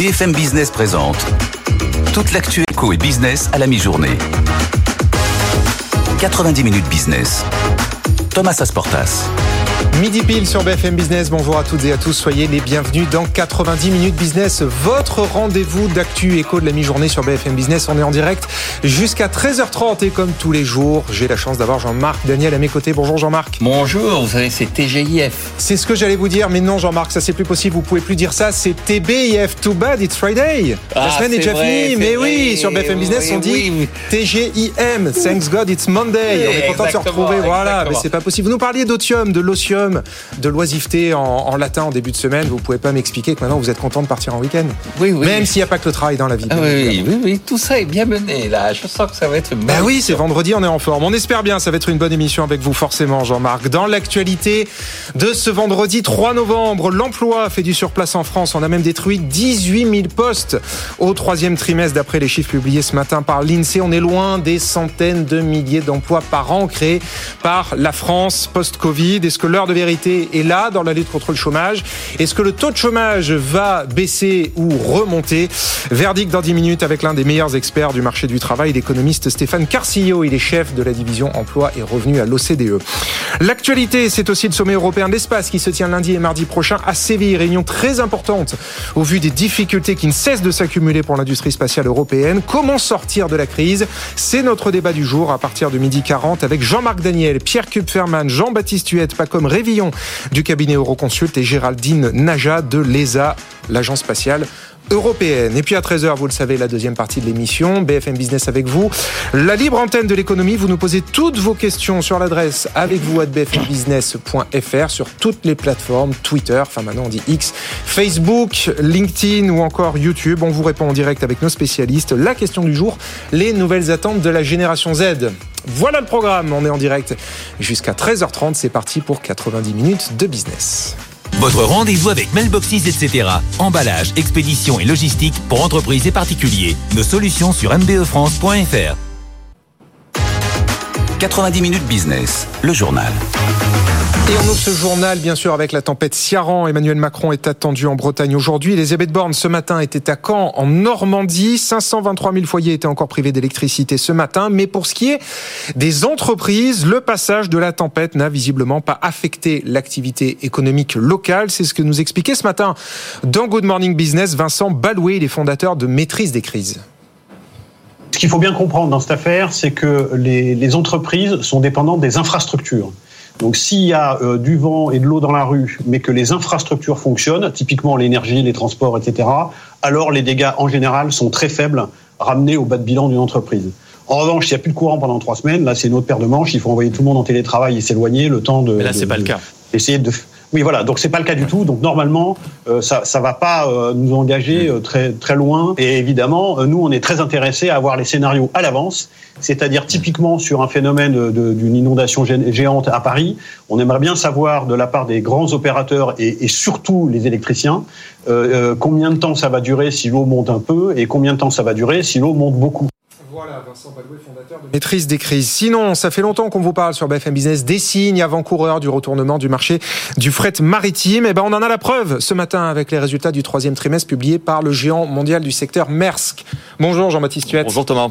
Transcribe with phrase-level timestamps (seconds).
[0.00, 1.18] BFM Business présente
[2.14, 4.16] toute l'actu éco et business à la mi-journée.
[6.18, 7.44] 90 minutes business.
[8.30, 9.28] Thomas Asportas.
[10.00, 11.28] Midi pile sur BFM Business.
[11.30, 12.14] Bonjour à toutes et à tous.
[12.14, 17.22] Soyez les bienvenus dans 90 minutes business, votre rendez-vous d'actu éco de la mi-journée sur
[17.22, 17.86] BFM Business.
[17.90, 18.44] On est en direct
[18.82, 22.68] jusqu'à 13h30 et comme tous les jours, j'ai la chance d'avoir Jean-Marc Daniel à mes
[22.68, 22.94] côtés.
[22.94, 23.58] Bonjour Jean-Marc.
[23.60, 25.32] Bonjour, vous savez, c'est TGIF.
[25.58, 27.74] C'est ce que j'allais vous dire, mais non Jean-Marc, ça c'est plus possible.
[27.76, 28.52] Vous pouvez plus dire ça.
[28.52, 29.56] C'est TBIF.
[29.60, 30.76] Too bad, it's Friday.
[30.94, 32.26] la Ah, semaine est déjà finie, mais vrai.
[32.50, 33.88] oui, sur BFM Business, Oui, on dit oui.
[34.10, 35.10] TGIM.
[35.12, 36.46] Thanks God, it's Monday.
[36.48, 37.36] On est content de se retrouver.
[37.44, 37.90] Voilà, exactement.
[37.90, 38.46] mais c'est pas possible.
[38.46, 39.40] Vous nous parliez d'otium, de
[39.74, 42.46] de l'oisiveté en, en latin en début de semaine.
[42.48, 44.64] Vous pouvez pas m'expliquer que maintenant vous êtes content de partir en week-end.
[45.00, 45.26] Oui, oui.
[45.26, 46.46] Même s'il n'y a pas que le travail dans la vie.
[46.50, 48.72] Ah oui, oui, oui, tout ça est bien mené là.
[48.72, 49.54] Je sens que ça va être.
[49.54, 51.04] Bah oui, c'est vendredi, on est en forme.
[51.04, 53.68] On espère bien, ça va être une bonne émission avec vous forcément, Jean-Marc.
[53.68, 54.68] Dans l'actualité
[55.14, 58.54] de ce vendredi 3 novembre, l'emploi fait du surplace en France.
[58.54, 60.58] On a même détruit 18 000 postes
[60.98, 63.80] au troisième trimestre d'après les chiffres publiés ce matin par l'INSEE.
[63.80, 67.00] On est loin des centaines de milliers d'emplois par an créés
[67.42, 69.20] par la France post-Covid.
[69.22, 71.82] Est-ce que de vérité est là dans la lutte contre le chômage
[72.18, 75.48] Est-ce que le taux de chômage va baisser ou remonter?
[75.90, 79.66] Verdict dans 10 minutes avec l'un des meilleurs experts du marché du travail, l'économiste Stéphane
[79.66, 80.24] Carcillo.
[80.24, 82.80] Il est chef de la division emploi et revenu à l'OCDE.
[83.40, 86.78] L'actualité, c'est aussi le sommet européen de l'espace qui se tient lundi et mardi prochain
[86.86, 87.36] à Séville.
[87.36, 88.54] Réunion très importante
[88.94, 92.42] au vu des difficultés qui ne cessent de s'accumuler pour l'industrie spatiale européenne.
[92.46, 93.86] Comment sortir de la crise?
[94.16, 98.28] C'est notre débat du jour à partir de midi 40 avec Jean-Marc Daniel, Pierre Kupferman,
[98.28, 99.90] Jean-Baptiste Huette, Pacom Révillon.
[100.30, 103.34] Du cabinet Euroconsult et Géraldine Naja de l'ESA,
[103.68, 104.46] l'agence spatiale
[104.90, 105.56] européenne.
[105.56, 108.66] Et puis à 13h, vous le savez, la deuxième partie de l'émission, BFM Business avec
[108.66, 108.90] vous.
[109.32, 113.20] La libre antenne de l'économie, vous nous posez toutes vos questions sur l'adresse avec vous
[113.20, 117.52] à bfmbusiness.fr sur toutes les plateformes, Twitter, enfin maintenant on dit X,
[117.84, 120.42] Facebook, LinkedIn ou encore YouTube.
[120.42, 122.12] On vous répond en direct avec nos spécialistes.
[122.12, 122.98] La question du jour,
[123.32, 125.30] les nouvelles attentes de la génération Z.
[125.66, 127.14] Voilà le programme, on est en direct
[127.58, 128.54] jusqu'à 13h30.
[128.54, 130.96] C'est parti pour 90 minutes de business.
[131.38, 133.28] Votre rendez-vous avec Mailboxes, etc.
[133.58, 136.76] Emballage, expédition et logistique pour entreprises et particuliers.
[136.94, 138.96] Nos solutions sur mbefrance.fr.
[141.18, 143.12] 90 minutes business, le journal.
[144.30, 146.68] Et on ouvre ce journal, bien sûr, avec la tempête Ciaran.
[146.68, 148.74] Emmanuel Macron est attendu en Bretagne aujourd'hui.
[148.74, 151.58] Elisabeth Borne, ce matin, était à Caen, en Normandie.
[151.58, 154.48] 523 000 foyers étaient encore privés d'électricité ce matin.
[154.48, 155.18] Mais pour ce qui est
[155.74, 161.50] des entreprises, le passage de la tempête n'a visiblement pas affecté l'activité économique locale.
[161.50, 162.76] C'est ce que nous expliquait ce matin
[163.24, 166.78] dans Good Morning Business Vincent Baloué, les fondateurs de Maîtrise des crises.
[168.12, 172.00] Ce qu'il faut bien comprendre dans cette affaire, c'est que les, les entreprises sont dépendantes
[172.00, 172.92] des infrastructures.
[173.40, 176.12] Donc s'il y a euh, du vent et de l'eau dans la rue, mais que
[176.12, 179.28] les infrastructures fonctionnent, typiquement l'énergie, les transports, etc.,
[179.82, 181.86] alors les dégâts en général sont très faibles,
[182.18, 183.70] ramenés au bas de bilan d'une entreprise.
[184.08, 186.06] En revanche, s'il n'y a plus de courant pendant trois semaines, là c'est une autre
[186.06, 188.62] paire de manches, il faut envoyer tout le monde en télétravail et s'éloigner le temps
[188.62, 188.74] de...
[188.74, 189.40] Mais là, c'est pas le cas.
[189.72, 190.10] Essayer de...
[190.52, 191.64] Oui, voilà, donc c'est pas le cas du tout.
[191.64, 192.36] Donc normalement,
[192.68, 195.74] euh, ça ça va pas euh, nous engager euh, très très loin.
[195.78, 200.40] Et évidemment, nous on est très intéressés à avoir les scénarios à l'avance, c'est-à-dire typiquement
[200.40, 203.36] sur un phénomène d'une inondation gé- géante à Paris,
[203.68, 207.84] on aimerait bien savoir de la part des grands opérateurs et, et surtout les électriciens
[208.78, 211.50] combien de temps ça va durer si l'eau monte un peu et combien de temps
[211.50, 212.89] ça va durer si l'eau monte beaucoup.
[213.42, 213.94] Voilà, Vincent
[214.26, 215.48] fondateur de Maîtrise des crises.
[215.48, 219.38] Sinon, ça fait longtemps qu'on vous parle sur BFM Business des signes avant-coureurs du retournement
[219.38, 219.78] du marché
[220.18, 221.24] du fret maritime.
[221.24, 224.08] Et ben, on en a la preuve ce matin avec les résultats du troisième trimestre
[224.08, 226.44] publiés par le géant mondial du secteur Maersk.
[226.80, 227.64] Bonjour Jean-Baptiste Huette.
[227.64, 228.08] Bonjour Thomas.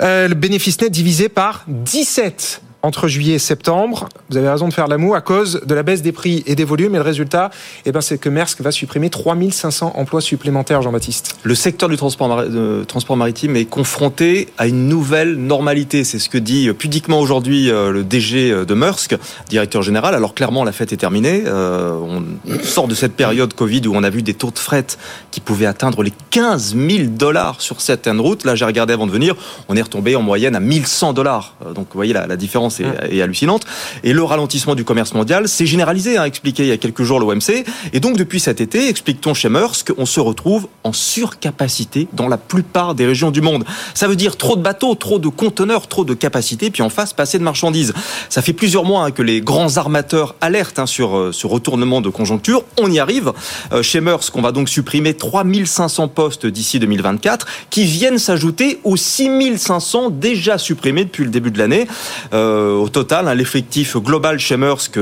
[0.00, 4.08] Euh, le bénéfice net divisé par 17 entre juillet et septembre.
[4.30, 6.64] Vous avez raison de faire l'amour à cause de la baisse des prix et des
[6.64, 6.94] volumes.
[6.94, 7.50] Et le résultat,
[7.84, 11.36] eh ben, c'est que Maersk va supprimer 3500 emplois supplémentaires, Jean-Baptiste.
[11.42, 16.04] Le secteur du transport, maritime est confronté à une nouvelle normalité.
[16.04, 19.16] C'est ce que dit pudiquement aujourd'hui euh, le DG de Maersk,
[19.48, 20.14] directeur général.
[20.14, 21.42] Alors clairement, la fête est terminée.
[21.46, 24.86] Euh, on sort de cette période Covid où on a vu des taux de fret
[25.30, 28.44] qui pouvaient atteindre les 15 000 dollars sur certaines routes.
[28.44, 29.34] Là, j'ai regardé avant de venir,
[29.68, 31.56] on est retombé en moyenne à 1100 dollars.
[31.66, 33.64] Euh, Donc, vous voyez, la différence est, est hallucinante.
[34.04, 37.18] Et le ralentissement du commerce mondial s'est généralisé, hein, expliqué il y a quelques jours
[37.18, 37.64] l'OMC.
[37.92, 42.36] Et donc, depuis cet été, explique-t-on chez Maersk, on se retrouve en surcapacité dans la
[42.36, 43.64] plupart des régions du monde.
[43.94, 47.12] Ça veut dire trop de bateaux, trop de conteneurs, trop de capacité, puis en face,
[47.12, 47.92] pas assez de marchandises.
[48.28, 52.00] Ça fait plusieurs mois hein, que les grands armateurs alertent hein, sur euh, ce retournement
[52.00, 52.64] de conjoncture.
[52.78, 53.32] On y arrive.
[53.72, 58.96] Euh, chez Maersk, on va donc supprimer 3500 postes d'ici 2024, qui viennent s'ajouter aux
[58.96, 61.86] 6500 déjà supprimés depuis le début de l'année.
[62.32, 64.98] Euh, au total, hein, l'effectif global chez Maersk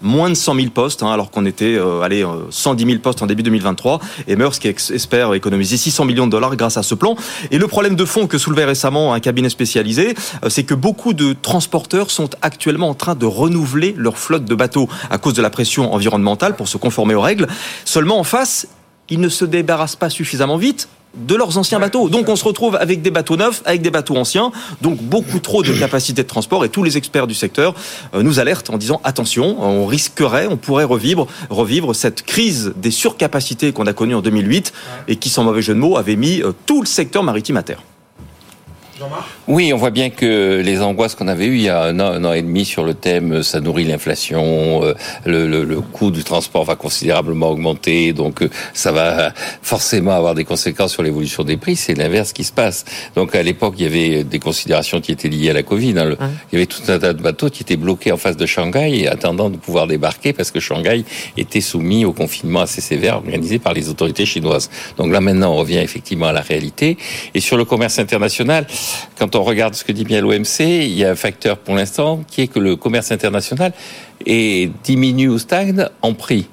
[0.00, 3.26] moins de 100 000 postes, hein, alors qu'on était euh, allez, 110 000 postes en
[3.26, 4.00] début 2023.
[4.26, 7.16] Et Maersk espère économiser 600 millions de dollars grâce à ce plan.
[7.50, 10.14] Et le problème de fond que soulevait récemment un cabinet spécialisé,
[10.48, 14.88] c'est que beaucoup de transporteurs sont actuellement en train de renouveler leur flotte de bateaux
[15.10, 17.46] à cause de la pression environnementale pour se conformer aux règles.
[17.84, 18.68] Seulement en face,
[19.10, 22.08] ils ne se débarrassent pas suffisamment vite de leurs anciens bateaux.
[22.08, 24.52] Donc on se retrouve avec des bateaux neufs, avec des bateaux anciens,
[24.82, 27.74] donc beaucoup trop de capacité de transport et tous les experts du secteur
[28.14, 32.90] euh, nous alertent en disant attention, on risquerait, on pourrait revivre, revivre cette crise des
[32.90, 34.72] surcapacités qu'on a connue en 2008
[35.08, 37.62] et qui, sans mauvais jeu de mots, avait mis euh, tout le secteur maritime à
[37.62, 37.82] terre.
[39.46, 42.32] Oui, on voit bien que les angoisses qu'on avait eues il y a un an,
[42.32, 46.76] et demi sur le thème euh, ça nourrit l'inflation, euh, le, coût du transport va
[46.76, 51.76] considérablement augmenter, donc euh, ça va forcément avoir des conséquences sur l'évolution des prix.
[51.76, 52.84] C'est l'inverse qui se passe.
[53.14, 55.98] Donc à l'époque, il y avait des considérations qui étaient liées à la Covid.
[55.98, 56.16] Hein.
[56.52, 59.06] Il y avait tout un tas de bateaux qui étaient bloqués en face de Shanghai
[59.06, 61.04] attendant de pouvoir débarquer parce que Shanghai
[61.36, 64.70] était soumis au confinement assez sévère organisé par les autorités chinoises.
[64.96, 66.98] Donc là maintenant, on revient effectivement à la réalité.
[67.34, 68.66] Et sur le commerce international,
[69.18, 72.22] quand on regarde ce que dit bien l'OMC, il y a un facteur pour l'instant
[72.28, 73.72] qui est que le commerce international
[74.26, 76.46] est diminue ou stagne en prix.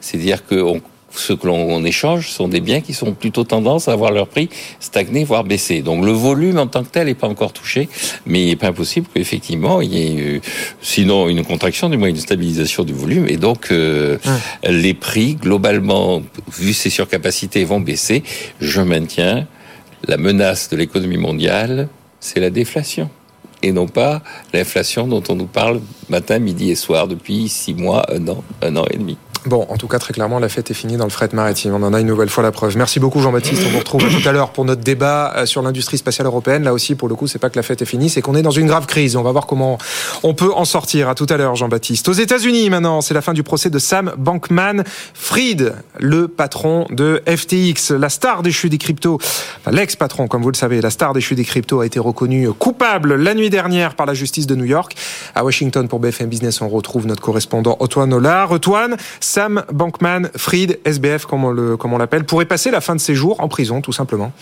[0.00, 0.80] C'est-à-dire que
[1.16, 4.48] ce que l'on échange sont des biens qui sont plutôt tendance à avoir leur prix
[4.80, 5.82] stagner, voire baisser.
[5.82, 7.88] Donc le volume en tant que tel n'est pas encore touché,
[8.26, 10.40] mais il n'est pas impossible qu'effectivement il y ait, euh,
[10.80, 14.18] sinon une contraction, du moins une stabilisation du volume, et donc euh,
[14.64, 16.22] les prix globalement,
[16.52, 18.22] vu ces surcapacités, vont baisser.
[18.60, 19.46] Je maintiens
[20.06, 21.88] la menace de l'économie mondiale,
[22.20, 23.10] c'est la déflation
[23.62, 24.22] et non pas
[24.52, 25.80] l'inflation dont on nous parle
[26.10, 29.16] matin, midi et soir depuis six mois, un an, un an et demi.
[29.46, 31.74] Bon, en tout cas, très clairement, la fête est finie dans le fret maritime.
[31.74, 32.78] On en a une nouvelle fois la preuve.
[32.78, 33.62] Merci beaucoup, Jean-Baptiste.
[33.66, 36.62] On vous retrouve tout à l'heure pour notre débat euh, sur l'industrie spatiale européenne.
[36.62, 38.42] Là aussi, pour le coup, c'est pas que la fête est finie, c'est qu'on est
[38.42, 39.16] dans une grave crise.
[39.16, 39.76] On va voir comment
[40.22, 41.10] on peut en sortir.
[41.10, 42.08] À tout à l'heure, Jean-Baptiste.
[42.08, 47.90] Aux États-Unis, maintenant, c'est la fin du procès de Sam Bankman-Fried, le patron de FTX,
[47.90, 49.18] la star des chutes des cryptos.
[49.60, 52.50] Enfin, l'ex-patron, comme vous le savez, la star des chutes des cryptos a été reconnu
[52.52, 54.94] coupable la nuit dernière par la justice de New York.
[55.34, 58.52] À Washington, pour BFM Business, on retrouve notre correspondant Antoine Olar.
[58.52, 58.96] Antoine,
[59.34, 63.80] Sam Bankman-Fried, SBF comme on l'appelle, pourrait passer la fin de ses jours en prison
[63.80, 64.32] tout simplement.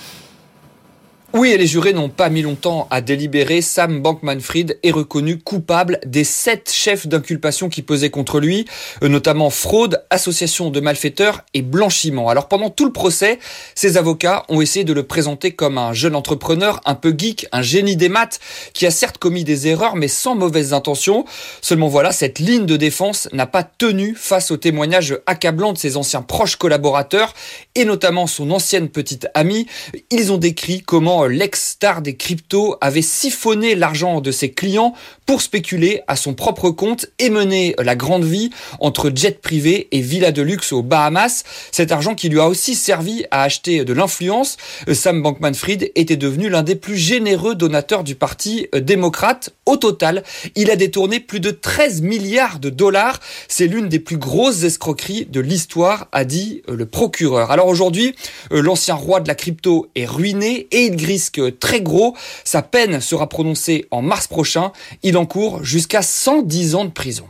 [1.34, 3.62] Oui, et les jurés n'ont pas mis longtemps à délibérer.
[3.62, 8.66] Sam Bankman-Fried est reconnu coupable des sept chefs d'inculpation qui pesaient contre lui,
[9.02, 12.28] euh, notamment fraude, association de malfaiteurs et blanchiment.
[12.28, 13.38] Alors pendant tout le procès,
[13.74, 17.62] ses avocats ont essayé de le présenter comme un jeune entrepreneur un peu geek, un
[17.62, 18.38] génie des maths,
[18.74, 21.24] qui a certes commis des erreurs mais sans mauvaises intentions.
[21.62, 25.96] Seulement voilà, cette ligne de défense n'a pas tenu face aux témoignages accablants de ses
[25.96, 27.32] anciens proches collaborateurs
[27.74, 29.66] et notamment son ancienne petite amie.
[30.10, 34.94] Ils ont décrit comment l'ex-star des cryptos avait siphonné l'argent de ses clients
[35.26, 40.00] pour spéculer à son propre compte et mener la grande vie entre jet privé et
[40.00, 41.44] villa de luxe aux Bahamas.
[41.70, 44.56] Cet argent qui lui a aussi servi à acheter de l'influence.
[44.92, 49.50] Sam Bankman-Fried était devenu l'un des plus généreux donateurs du parti démocrate.
[49.66, 50.22] Au total,
[50.54, 53.20] il a détourné plus de 13 milliards de dollars.
[53.48, 57.50] C'est l'une des plus grosses escroqueries de l'histoire, a dit le procureur.
[57.50, 58.14] Alors aujourd'hui,
[58.50, 62.16] l'ancien roi de la crypto est ruiné et il grille risque très gros.
[62.44, 64.72] Sa peine sera prononcée en mars prochain.
[65.02, 67.26] Il encourt jusqu'à 110 ans de prison.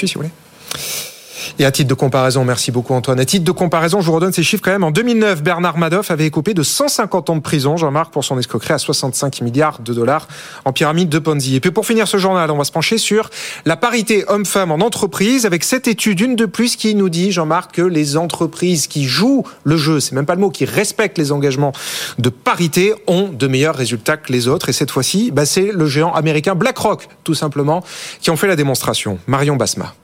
[0.00, 1.13] Si.
[1.58, 3.20] Et à titre de comparaison, merci beaucoup Antoine.
[3.20, 4.84] À titre de comparaison, je vous redonne ces chiffres quand même.
[4.84, 8.74] En 2009, Bernard Madoff avait écopé de 150 ans de prison, Jean-Marc, pour son escroquerie
[8.74, 10.28] à 65 milliards de dollars
[10.64, 11.56] en pyramide de Ponzi.
[11.56, 13.30] Et puis pour finir ce journal, on va se pencher sur
[13.64, 17.74] la parité homme-femme en entreprise avec cette étude, une de plus, qui nous dit, Jean-Marc,
[17.74, 21.32] que les entreprises qui jouent le jeu, c'est même pas le mot, qui respectent les
[21.32, 21.72] engagements
[22.18, 24.68] de parité, ont de meilleurs résultats que les autres.
[24.68, 27.82] Et cette fois-ci, bah, c'est le géant américain BlackRock, tout simplement,
[28.20, 29.18] qui en fait la démonstration.
[29.26, 29.94] Marion Basma.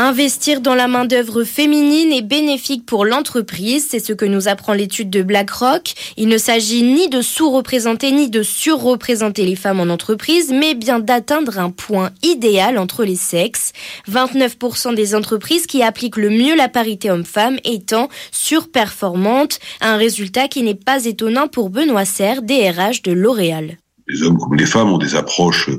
[0.00, 5.10] Investir dans la main-d'œuvre féminine est bénéfique pour l'entreprise, c'est ce que nous apprend l'étude
[5.10, 5.92] de BlackRock.
[6.16, 11.00] Il ne s'agit ni de sous-représenter ni de surreprésenter les femmes en entreprise, mais bien
[11.00, 13.72] d'atteindre un point idéal entre les sexes.
[14.08, 20.62] 29% des entreprises qui appliquent le mieux la parité homme-femme étant surperformantes, un résultat qui
[20.62, 23.78] n'est pas étonnant pour Benoît Serre, DRH de L'Oréal.
[24.06, 25.70] Les hommes comme les femmes ont des approches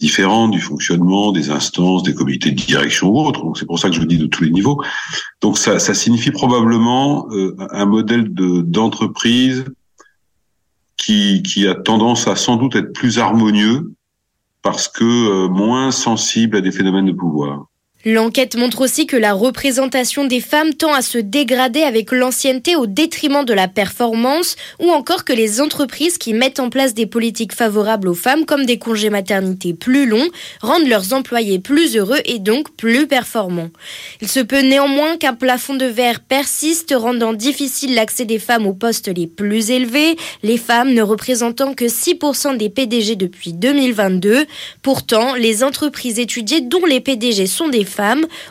[0.00, 3.42] différentes du fonctionnement des instances, des comités de direction ou autres.
[3.42, 4.82] Donc c'est pour ça que je vous dis de tous les niveaux.
[5.40, 9.64] Donc ça, signifie probablement euh, un modèle de d'entreprise
[10.96, 13.92] qui, qui a tendance à sans doute être plus harmonieux
[14.62, 17.66] parce que euh, moins sensible à des phénomènes de pouvoir.
[18.06, 22.86] L'enquête montre aussi que la représentation des femmes tend à se dégrader avec l'ancienneté au
[22.86, 27.54] détriment de la performance ou encore que les entreprises qui mettent en place des politiques
[27.54, 30.28] favorables aux femmes comme des congés maternité plus longs
[30.60, 33.70] rendent leurs employés plus heureux et donc plus performants.
[34.20, 38.74] Il se peut néanmoins qu'un plafond de verre persiste rendant difficile l'accès des femmes aux
[38.74, 44.44] postes les plus élevés, les femmes ne représentant que 6% des PDG depuis 2022.
[44.82, 47.84] Pourtant, les entreprises étudiées dont les PDG sont des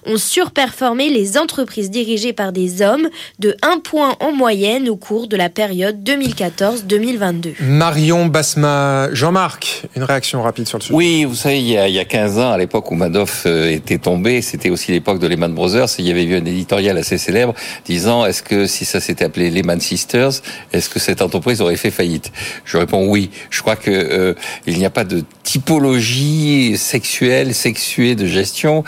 [0.06, 3.10] ont surperformé les entreprises dirigées par des hommes
[3.40, 7.54] de 1 point en moyenne au cours de la période 2014-2022.
[7.62, 10.96] Marion Basma, Jean-Marc, une réaction rapide sur le sujet.
[10.96, 13.44] Oui, vous savez, il y a, il y a 15 ans, à l'époque où Madoff
[13.46, 16.98] euh, était tombé, c'était aussi l'époque de Lehman Brothers, il y avait eu un éditorial
[16.98, 17.54] assez célèbre
[17.86, 20.32] disant est-ce que si ça s'était appelé Lehman Sisters,
[20.72, 22.32] est-ce que cette entreprise aurait fait faillite?
[22.66, 23.30] Je réponds oui.
[23.50, 24.34] Je crois que euh,
[24.68, 28.84] il n'y a pas de typologie sexuelle, sexuée de gestion,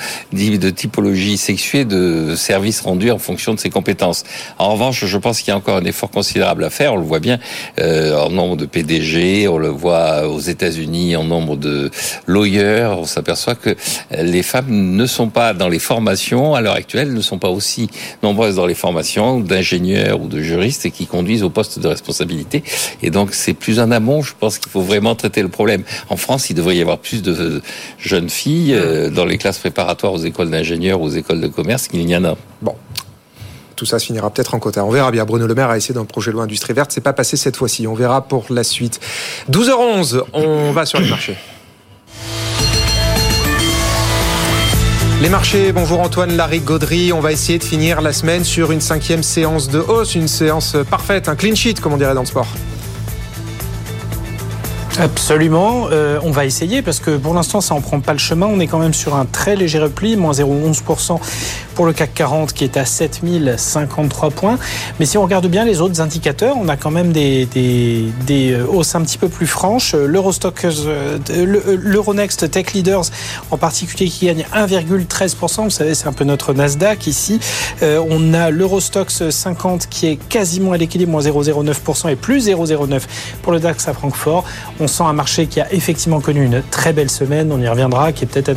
[0.51, 4.23] de typologie sexuée de services rendus en fonction de ses compétences.
[4.57, 6.93] En revanche, je pense qu'il y a encore un effort considérable à faire.
[6.93, 7.39] On le voit bien
[7.79, 11.91] euh, en nombre de PDG, on le voit aux États-Unis en nombre de
[12.27, 12.89] lawyers.
[12.97, 13.75] On s'aperçoit que
[14.17, 17.89] les femmes ne sont pas dans les formations à l'heure actuelle, ne sont pas aussi
[18.23, 22.63] nombreuses dans les formations d'ingénieurs ou de juristes et qui conduisent au poste de responsabilité.
[23.01, 24.21] Et donc c'est plus en amont.
[24.21, 25.83] Je pense qu'il faut vraiment traiter le problème.
[26.09, 27.61] En France, il devrait y avoir plus de
[27.97, 32.05] jeunes filles euh, dans les classes préparatoires aux écoles d'ingénieurs, aux écoles de commerce qu'il
[32.05, 32.35] n'y en a.
[32.61, 32.75] Bon,
[33.75, 34.83] tout ça se finira peut-être en quota.
[34.85, 35.25] On verra bien.
[35.25, 36.91] Bruno Le Maire a essayé d'un projet de loi industrie verte.
[36.91, 37.87] C'est pas passé cette fois-ci.
[37.87, 38.99] On verra pour la suite.
[39.51, 41.37] 12h11, on va sur les marchés.
[45.21, 47.13] Les marchés, bonjour Antoine Larry Gaudry.
[47.13, 50.75] On va essayer de finir la semaine sur une cinquième séance de hausse, une séance
[50.89, 52.47] parfaite, un clean sheet, comme on dirait dans le sport.
[54.99, 58.45] Absolument, euh, on va essayer parce que pour l'instant ça en prend pas le chemin.
[58.47, 61.19] On est quand même sur un très léger repli, moins 0,11%
[61.75, 64.57] pour le CAC 40 qui est à 7053 points.
[64.99, 68.51] Mais si on regarde bien les autres indicateurs, on a quand même des, des, des
[68.53, 69.95] euh, hausses un petit peu plus franches.
[69.95, 71.17] L'Eurostock, euh,
[71.81, 73.03] l'Euronext Tech Leaders
[73.51, 75.63] en particulier qui gagne 1,13%.
[75.65, 77.39] Vous savez, c'est un peu notre Nasdaq ici.
[77.81, 83.01] on a l'Eurostox 50 qui est quasiment à l'équilibre, moins 0,09% et plus 0,09%
[83.41, 84.45] pour le DAX à Francfort.
[84.87, 88.23] Sent un marché qui a effectivement connu une très belle semaine, on y reviendra, qui
[88.23, 88.55] est peut-être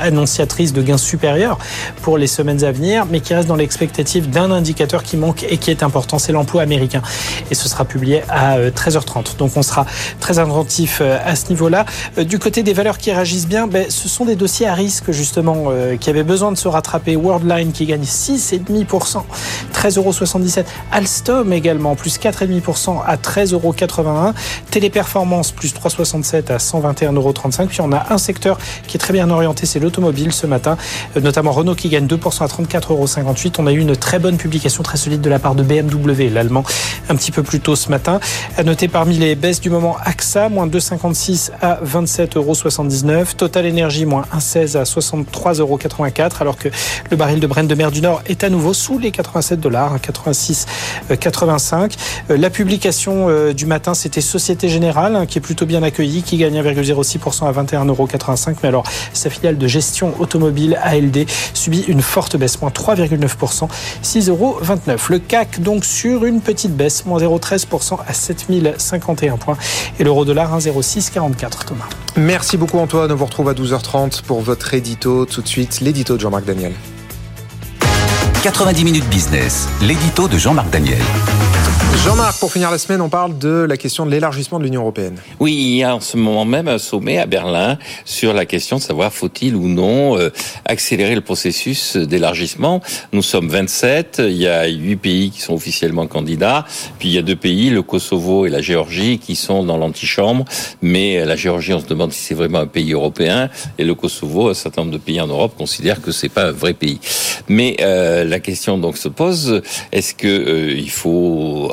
[0.00, 1.58] annonciatrice de gains supérieurs
[2.02, 5.58] pour les semaines à venir, mais qui reste dans l'expectative d'un indicateur qui manque et
[5.58, 7.02] qui est important, c'est l'emploi américain.
[7.50, 9.18] Et ce sera publié à 13h30.
[9.18, 9.86] Euh, Donc on sera
[10.20, 11.84] très attentif euh, à ce niveau-là.
[12.18, 15.10] Euh, du côté des valeurs qui réagissent bien, ben, ce sont des dossiers à risque
[15.10, 15.66] justement
[16.00, 17.16] qui avaient besoin de se rattraper.
[17.16, 19.22] Worldline qui gagne 6,5%,
[19.72, 20.64] 13,77€.
[20.92, 24.32] Alstom également, plus 4,5% à 13,81€.
[24.70, 29.66] Téléperformance plus 3,67 à 121,35 Puis on a un secteur qui est très bien orienté,
[29.66, 30.76] c'est l'automobile ce matin,
[31.16, 34.82] euh, notamment Renault qui gagne 2% à 34,58 On a eu une très bonne publication
[34.82, 36.64] très solide de la part de BMW, l'allemand,
[37.08, 38.20] un petit peu plus tôt ce matin.
[38.56, 44.24] À noter parmi les baisses du moment AXA, moins 2,56 à 27,79 Total Energy, moins
[44.36, 46.68] 1,16 à 63,84 alors que
[47.10, 49.96] le baril de Brent de mer du Nord est à nouveau sous les 87 dollars,
[49.98, 51.96] 86,85.
[52.30, 56.24] Euh, la publication euh, du matin, c'était Société Générale, hein, qui est plutôt bien accueilli,
[56.24, 58.56] qui gagne 1,06% à 21,85€.
[58.62, 61.24] Mais alors, sa filiale de gestion automobile ALD
[61.54, 63.68] subit une forte baisse, moins 3,9%,
[64.02, 64.98] 6,29€.
[65.08, 69.56] Le CAC, donc, sur une petite baisse, moins 0,13% à 7051 points.
[70.00, 71.84] Et l'euro dollar, 1,0644, Thomas.
[72.16, 73.12] Merci beaucoup, Antoine.
[73.12, 75.26] On vous retrouve à 12h30 pour votre édito.
[75.26, 76.72] Tout de suite, l'édito de Jean-Marc Daniel.
[78.42, 81.02] 90 minutes business, l'édito de Jean-Marc Daniel.
[82.04, 85.16] Jean-Marc, pour finir la semaine, on parle de la question de l'élargissement de l'Union européenne.
[85.40, 88.76] Oui, il y a en ce moment même un sommet à Berlin sur la question
[88.76, 90.30] de savoir faut-il ou non euh,
[90.64, 92.80] accélérer le processus d'élargissement.
[93.12, 96.64] Nous sommes 27, il y a 8 pays qui sont officiellement candidats,
[96.98, 100.44] puis il y a deux pays, le Kosovo et la Géorgie, qui sont dans l'antichambre,
[100.82, 104.48] mais la Géorgie, on se demande si c'est vraiment un pays européen, et le Kosovo,
[104.48, 107.00] un certain nombre de pays en Europe considèrent que c'est pas un vrai pays.
[107.48, 109.62] Mais euh, la question donc se pose,
[109.92, 111.72] est-ce que euh, il faut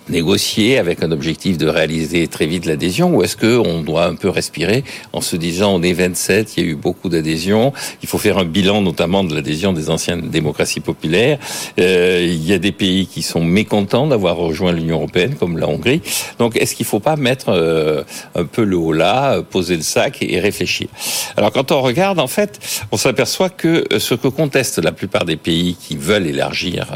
[0.11, 4.15] négocier avec un objectif de réaliser très vite l'adhésion ou est-ce que on doit un
[4.15, 8.09] peu respirer en se disant on est 27, il y a eu beaucoup d'adhésions, il
[8.09, 11.39] faut faire un bilan notamment de l'adhésion des anciennes démocraties populaires.
[11.79, 15.67] Euh, il y a des pays qui sont mécontents d'avoir rejoint l'Union européenne comme la
[15.67, 16.01] Hongrie.
[16.39, 18.03] Donc est-ce qu'il ne faut pas mettre euh,
[18.35, 20.87] un peu le haut là, poser le sac et réfléchir?
[21.37, 22.59] Alors quand on regarde en fait,
[22.91, 26.87] on s'aperçoit que ce que contestent la plupart des pays qui veulent élargir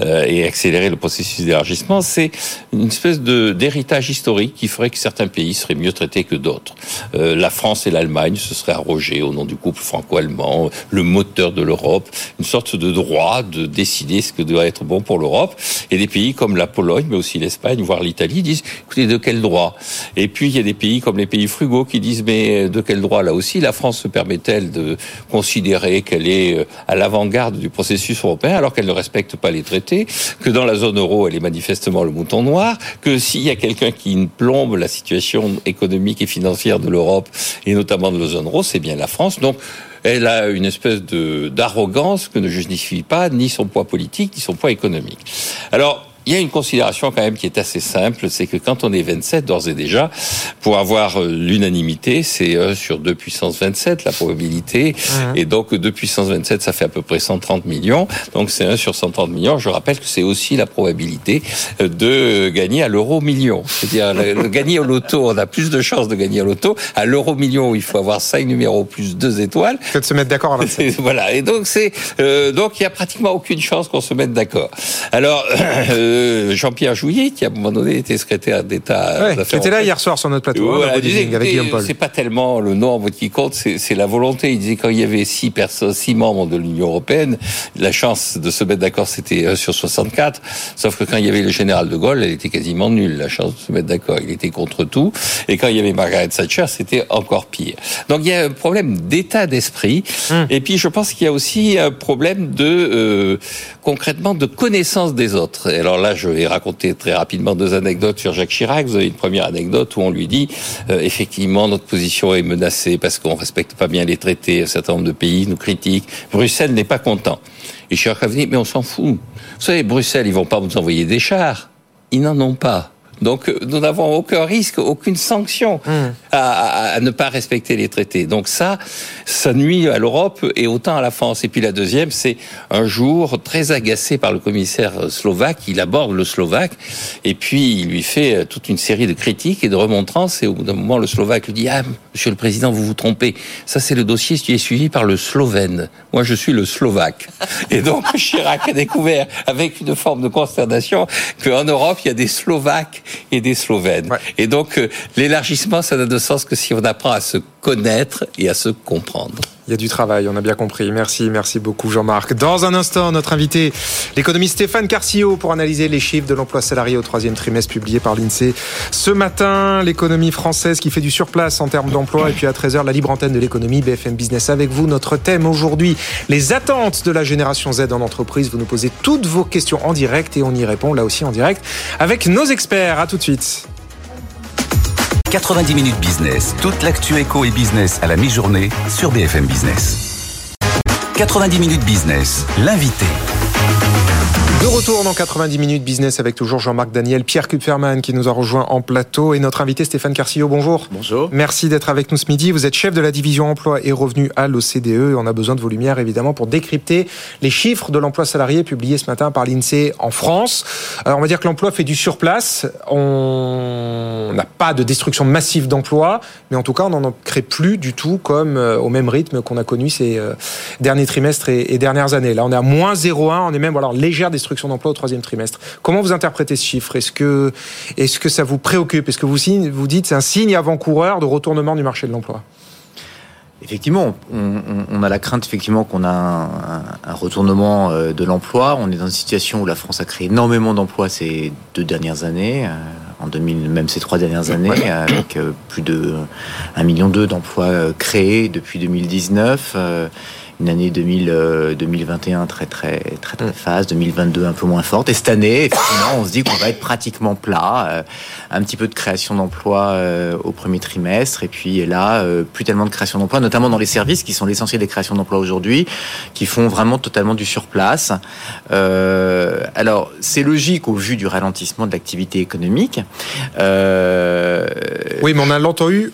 [0.00, 2.30] euh, et accélérer le processus d'élargissement, c'est
[2.72, 6.74] une espèce de d'héritage historique qui ferait que certains pays seraient mieux traités que d'autres.
[7.14, 11.52] Euh, la France et l'Allemagne se seraient arrogés au nom du couple franco-allemand, le moteur
[11.52, 12.08] de l'Europe,
[12.38, 15.54] une sorte de droit de décider ce que doit être bon pour l'Europe.
[15.90, 19.40] Et des pays comme la Pologne, mais aussi l'Espagne, voire l'Italie, disent écoutez, de quel
[19.40, 19.76] droit?
[20.16, 22.80] Et puis il y a des pays comme les pays frugaux qui disent mais de
[22.80, 23.22] quel droit?
[23.22, 24.96] Là aussi la France se permet-elle de
[25.30, 29.62] considérer qu'elle est euh, à l'avant-garde du processus européen alors qu'elle ne respecte pas les
[29.62, 30.06] traités,
[30.40, 33.90] que dans la zone euro elle est manifestement le noir, que s'il y a quelqu'un
[33.90, 37.28] qui plombe la situation économique et financière de l'Europe
[37.66, 39.40] et notamment de la zone euro, c'est bien la France.
[39.40, 39.56] Donc
[40.02, 44.54] elle a une espèce d'arrogance que ne justifie pas ni son poids politique ni son
[44.54, 45.18] poids économique.
[45.72, 48.84] Alors il y a une considération quand même qui est assez simple, c'est que quand
[48.84, 50.10] on est 27 d'ores et déjà,
[50.62, 54.94] pour avoir euh, l'unanimité, c'est 1 sur 2 puissance 27 la probabilité,
[55.34, 58.76] et donc 2 puissance 27 ça fait à peu près 130 millions, donc c'est 1
[58.76, 59.58] sur 130 millions.
[59.58, 61.42] Je rappelle que c'est aussi la probabilité
[61.80, 64.14] euh, de gagner à l'euro million, c'est-à-dire
[64.48, 66.76] gagner au loto, on a plus de chances de gagner au loto.
[66.94, 69.78] À l'euro million, il faut avoir 5 numéros plus 2 étoiles.
[69.92, 70.96] Que de se mettre d'accord à 27.
[70.98, 74.32] voilà, et donc c'est euh, donc il y a pratiquement aucune chance qu'on se mette
[74.32, 74.70] d'accord.
[75.12, 75.44] Alors
[76.52, 79.34] Jean-Pierre Jouillet, qui à un moment donné était secrétaire d'État.
[79.36, 80.82] Ouais, qui était là hier soir sur notre plateau.
[80.82, 84.52] Hein, c'est pas tellement le nombre qui compte, c'est la volonté.
[84.52, 87.38] Il disait quand il y avait six personnes, six membres de l'Union européenne,
[87.76, 90.40] la chance de se mettre d'accord c'était 1 sur 64.
[90.76, 93.28] Sauf que quand il y avait le général de Gaulle, elle était quasiment nulle, la
[93.28, 94.18] chance de se mettre d'accord.
[94.22, 95.12] Il était contre tout.
[95.48, 97.74] Et quand il y avait Margaret Thatcher, c'était encore pire.
[98.08, 100.04] Donc il y a un problème d'état d'esprit.
[100.30, 100.46] Hum.
[100.50, 103.36] Et puis je pense qu'il y a aussi un problème de euh,
[103.82, 105.70] concrètement de connaissance des autres.
[105.70, 108.86] Alors là, je vais raconter très rapidement deux anecdotes sur Jacques Chirac.
[108.86, 110.48] Vous avez une première anecdote où on lui dit
[110.90, 114.62] euh, effectivement notre position est menacée parce qu'on respecte pas bien les traités.
[114.62, 116.06] Un certain nombre de pays nous critiquent.
[116.30, 117.40] Bruxelles n'est pas content.
[117.90, 119.16] Et Chirac a dit mais on s'en fout.
[119.16, 121.70] Vous savez, Bruxelles, ils vont pas vous envoyer des chars.
[122.10, 122.93] Ils n'en ont pas.
[123.22, 126.12] Donc euh, nous n'avons aucun risque, aucune sanction hmm.
[126.32, 128.26] à, ne pas respecter les traités.
[128.26, 128.78] Donc ça,
[129.24, 131.44] ça nuit à l'Europe et autant à la France.
[131.44, 132.36] Et puis la deuxième, c'est
[132.70, 136.72] un jour très agacé par le commissaire slovaque, il aborde le slovaque
[137.24, 140.42] et puis il lui fait euh, toute une série de critiques et de remontrances.
[140.42, 141.82] Et au bout d'un moment, le slovaque lui dit ah
[142.14, 143.34] Monsieur le Président, vous vous trompez.
[143.66, 145.88] Ça c'est le dossier qui est suivi par le slovène.
[146.12, 147.28] Moi, je suis le slovaque.
[147.70, 151.06] Et donc Chirac a découvert avec une forme de consternation
[151.42, 154.08] qu'en Europe il y a des Slovaques et des Slovènes.
[154.38, 158.26] Et donc, euh, l'élargissement, ça n'a de sens que si on apprend à se connaître
[158.38, 159.40] et à se comprendre.
[159.66, 160.92] Il y a du travail, on a bien compris.
[160.92, 162.34] Merci, merci beaucoup Jean-Marc.
[162.34, 163.72] Dans un instant, notre invité,
[164.14, 168.14] l'économiste Stéphane Carcio, pour analyser les chiffres de l'emploi salarié au troisième trimestre publié par
[168.14, 168.52] l'INSEE.
[168.90, 172.28] Ce matin, l'économie française qui fait du surplace en termes d'emploi.
[172.28, 174.86] Et puis à 13h, la libre antenne de l'économie, BFM Business avec vous.
[174.86, 175.96] Notre thème aujourd'hui,
[176.28, 178.50] les attentes de la génération Z en entreprise.
[178.50, 181.32] Vous nous posez toutes vos questions en direct et on y répond là aussi en
[181.32, 181.64] direct
[181.98, 183.00] avec nos experts.
[183.00, 183.66] À tout de suite.
[185.30, 190.54] 90 minutes business, toute l'actu éco et business à la mi-journée sur BFM Business.
[191.16, 193.06] 90 minutes business, l'invité.
[194.64, 198.32] De retour dans 90 minutes business avec toujours Jean-Marc Daniel, Pierre Kupferman qui nous a
[198.32, 200.48] rejoint en plateau et notre invité Stéphane Carcillo.
[200.48, 200.88] Bonjour.
[200.90, 201.28] Bonjour.
[201.32, 202.50] Merci d'être avec nous ce midi.
[202.50, 205.54] Vous êtes chef de la division emploi et revenus à l'OCDE et on a besoin
[205.54, 207.06] de vos lumières évidemment pour décrypter
[207.42, 210.64] les chiffres de l'emploi salarié publiés ce matin par l'INSEE en France.
[211.04, 212.66] Alors on va dire que l'emploi fait du surplace.
[212.90, 217.76] On n'a pas de destruction massive d'emplois, mais en tout cas on n'en crée plus
[217.76, 220.32] du tout comme euh, au même rythme qu'on a connu ces euh,
[220.80, 222.32] derniers trimestres et dernières années.
[222.32, 225.22] Là on est à moins 0,1, on est même voilà, légère destruction d'emploi au troisième
[225.22, 225.58] trimestre.
[225.82, 226.96] Comment vous interprétez ce chiffre?
[226.96, 227.52] Est-ce que,
[227.96, 229.08] est que ça vous préoccupe?
[229.08, 229.38] Est-ce que vous,
[229.72, 232.42] vous dites c'est un signe avant-coureur de retournement du marché de l'emploi?
[233.64, 236.50] Effectivement, on, a la crainte effectivement qu'on a
[237.02, 238.76] un, retournement euh, de l'emploi.
[238.78, 242.24] On est dans une situation où la France a créé énormément d'emplois ces deux dernières
[242.24, 242.70] années, euh,
[243.20, 246.14] en 2000, même ces trois dernières années, avec euh, plus de
[246.76, 249.76] 1,2 million d'emplois créés depuis 2019
[250.60, 255.08] une année 2000, 2021 euh, très très très très phase, 2022 un peu moins forte.
[255.08, 258.02] Et cette année, effectivement, on se dit qu'on va être pratiquement plat, euh,
[258.50, 262.84] un petit peu de création d'emplois euh, au premier trimestre, et puis là, plus tellement
[262.84, 265.86] de création d'emplois, notamment dans les services qui sont l'essentiel des créations d'emplois aujourd'hui,
[266.34, 268.12] qui font vraiment totalement du surplace.
[268.70, 273.00] alors, c'est logique au vu du ralentissement de l'activité économique.
[273.58, 276.12] Oui, mais on a longtemps eu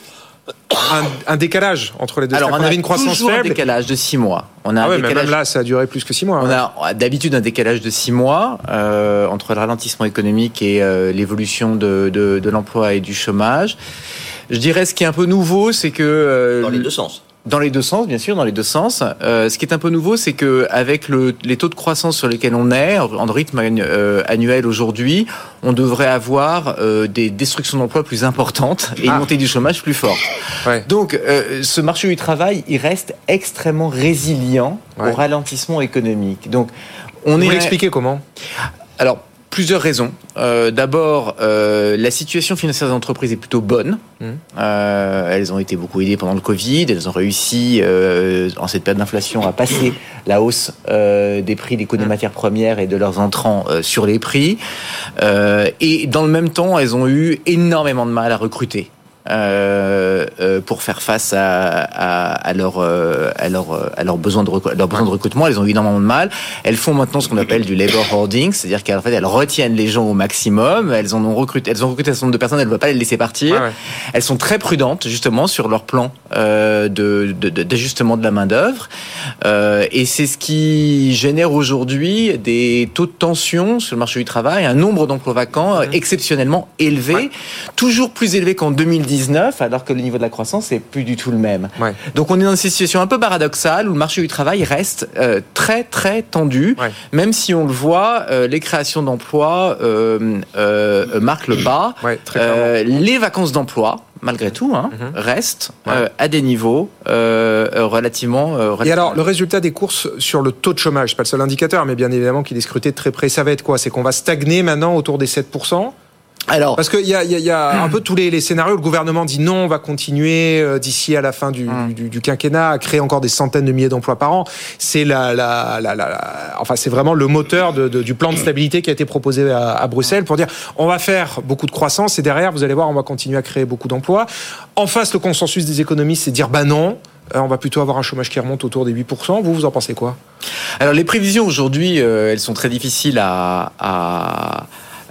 [1.27, 2.37] un, décalage entre les deux.
[2.37, 3.33] Alors, on, a une croissance faible.
[3.33, 4.49] un décalage de 6 mois.
[4.65, 6.41] On a ah mais même là, ça a duré plus que 6 mois.
[6.43, 11.13] On a d'habitude un décalage de 6 mois euh, entre le ralentissement économique et euh,
[11.13, 13.77] l'évolution de, de, de l'emploi et du chômage.
[14.51, 16.03] Je dirais ce qui est un peu nouveau, c'est que...
[16.03, 19.03] Euh, Dans les deux sens Dans les deux sens, bien sûr, dans les deux sens.
[19.23, 22.19] Euh, ce qui est un peu nouveau, c'est que avec le, les taux de croissance
[22.19, 25.27] sur lesquels on est, en rythme euh, annuel aujourd'hui,
[25.63, 29.19] on devrait avoir euh, des destructions d'emplois plus importantes et une ah.
[29.19, 30.21] montée du chômage plus forte.
[30.67, 30.85] Ouais.
[30.87, 36.51] Donc, euh, ce marché du travail, il reste extrêmement résilient au ralentissement économique.
[36.51, 36.69] Donc,
[37.25, 37.55] on Vous est.
[37.55, 38.21] expliquer comment?
[38.99, 39.19] Alors,
[39.51, 40.13] Plusieurs raisons.
[40.37, 43.99] Euh, D'abord, euh, la situation financière des entreprises est plutôt bonne.
[44.21, 44.27] Mmh.
[44.59, 46.87] Euh, elles ont été beaucoup aidées pendant le Covid.
[46.89, 49.93] Elles ont réussi, euh, en cette période d'inflation, à passer
[50.29, 52.09] la hausse euh, des prix des coûts des mmh.
[52.09, 54.59] matières premières et de leurs entrants euh, sur les prix.
[55.21, 58.89] et dans le même temps, elles ont eu énormément de mal à recruter.
[59.29, 64.51] Euh, euh, pour faire face à, à, à leurs à leur, à leurs besoins de
[64.51, 65.47] leurs besoins de recrutement.
[65.47, 66.31] Elles ont énormément de mal.
[66.65, 69.89] Elles font maintenant ce qu'on appelle du labor hoarding, c'est-à-dire qu'en fait elles retiennent les
[69.89, 70.91] gens au maximum.
[70.93, 72.61] Elles en ont recruté, elles ont recruté un certain nombre de personnes.
[72.61, 73.63] Elles ne veulent pas les laisser partir.
[74.15, 78.47] Elles sont très prudentes justement sur leur plan euh, de d'ajustement de, de, la main
[78.47, 78.89] d'œuvre.
[79.45, 84.25] Euh, et c'est ce qui génère aujourd'hui des taux de tension sur le marché du
[84.25, 87.31] travail, un nombre d'emplois vacants exceptionnellement élevé,
[87.77, 89.10] toujours plus élevé qu'en 2010
[89.61, 91.69] alors que le niveau de la croissance est plus du tout le même.
[92.15, 95.09] Donc on est dans une situation un peu paradoxale où le marché du travail reste
[95.19, 96.77] euh, très très tendu,
[97.13, 100.41] même si on le voit, euh, les créations d'emplois euh,
[101.21, 101.95] marquent le pas.
[102.85, 105.13] les vacances d'emploi, malgré tout, hein, mhm.
[105.15, 105.73] restent
[106.19, 111.17] à des niveaux relativement, Et alors, le résultat des courses sur le taux de chômage,
[111.17, 113.53] pas le seul indicateur, mais bien évidemment qu'il est scruté de très près, ça va
[113.53, 113.79] être quoi?
[113.79, 115.93] C'est qu'on va stagner maintenant autour des 7%
[116.49, 118.75] alors, parce qu'il y a, y, y a un peu tous les, les, scénarios.
[118.75, 121.93] Le gouvernement dit non, on va continuer euh, d'ici à la fin du, hum.
[121.93, 124.45] du, du, quinquennat à créer encore des centaines de milliers d'emplois par an.
[124.79, 128.37] C'est la, la, la, la, enfin, c'est vraiment le moteur de, de, du plan de
[128.37, 131.71] stabilité qui a été proposé à, à, Bruxelles pour dire on va faire beaucoup de
[131.71, 134.27] croissance et derrière, vous allez voir, on va continuer à créer beaucoup d'emplois.
[134.77, 136.99] En face, le consensus des économistes, c'est dire bah non.
[137.37, 139.41] Euh, on va plutôt avoir un chômage qui remonte autour des 8%.
[139.43, 140.17] Vous, vous en pensez quoi?
[140.81, 144.67] Alors, les prévisions aujourd'hui, euh, elles sont très difficiles à, à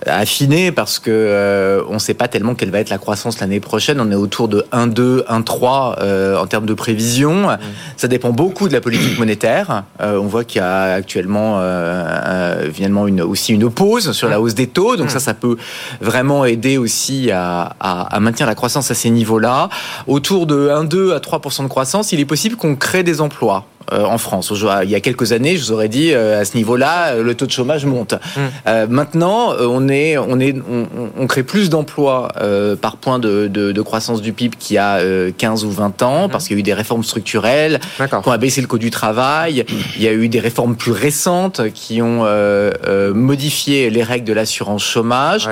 [0.06, 3.60] affiné parce que euh, on ne sait pas tellement quelle va être la croissance l'année
[3.60, 4.00] prochaine.
[4.00, 7.48] On est autour de 1,2, 1,3 euh, en termes de prévision.
[7.48, 7.58] Mmh.
[7.98, 9.84] Ça dépend beaucoup de la politique monétaire.
[10.02, 14.38] Euh, on voit qu'il y a actuellement euh, finalement une, aussi une pause sur la
[14.38, 14.42] mmh.
[14.42, 14.96] hausse des taux.
[14.96, 15.12] Donc mmh.
[15.12, 15.58] ça, ça peut
[16.02, 19.70] vraiment aider aussi à, à, à maintenir la croissance à ces niveaux-là.
[20.08, 23.66] Autour de 1,2 à 3% de croissance, il est possible qu'on crée des emplois.
[23.92, 24.54] Euh, en France.
[24.84, 27.34] Il y a quelques années, je vous aurais dit euh, à ce niveau-là, euh, le
[27.34, 28.14] taux de chômage monte.
[28.14, 28.86] Mmh.
[28.90, 30.56] maintenant, on est, on est,
[31.18, 32.30] on, crée plus d'emplois
[32.82, 35.00] par point de, de, croissance du PIB qu'il y a
[35.32, 36.32] 15 ou 20 ans, mmh.
[36.32, 39.66] parce qu'il y a eu des réformes structurelles qui ont abaissé le coût du travail.
[39.96, 42.26] Il y a eu des réformes plus récentes qui ont
[43.14, 45.50] modifié les règles de l'assurance chômage.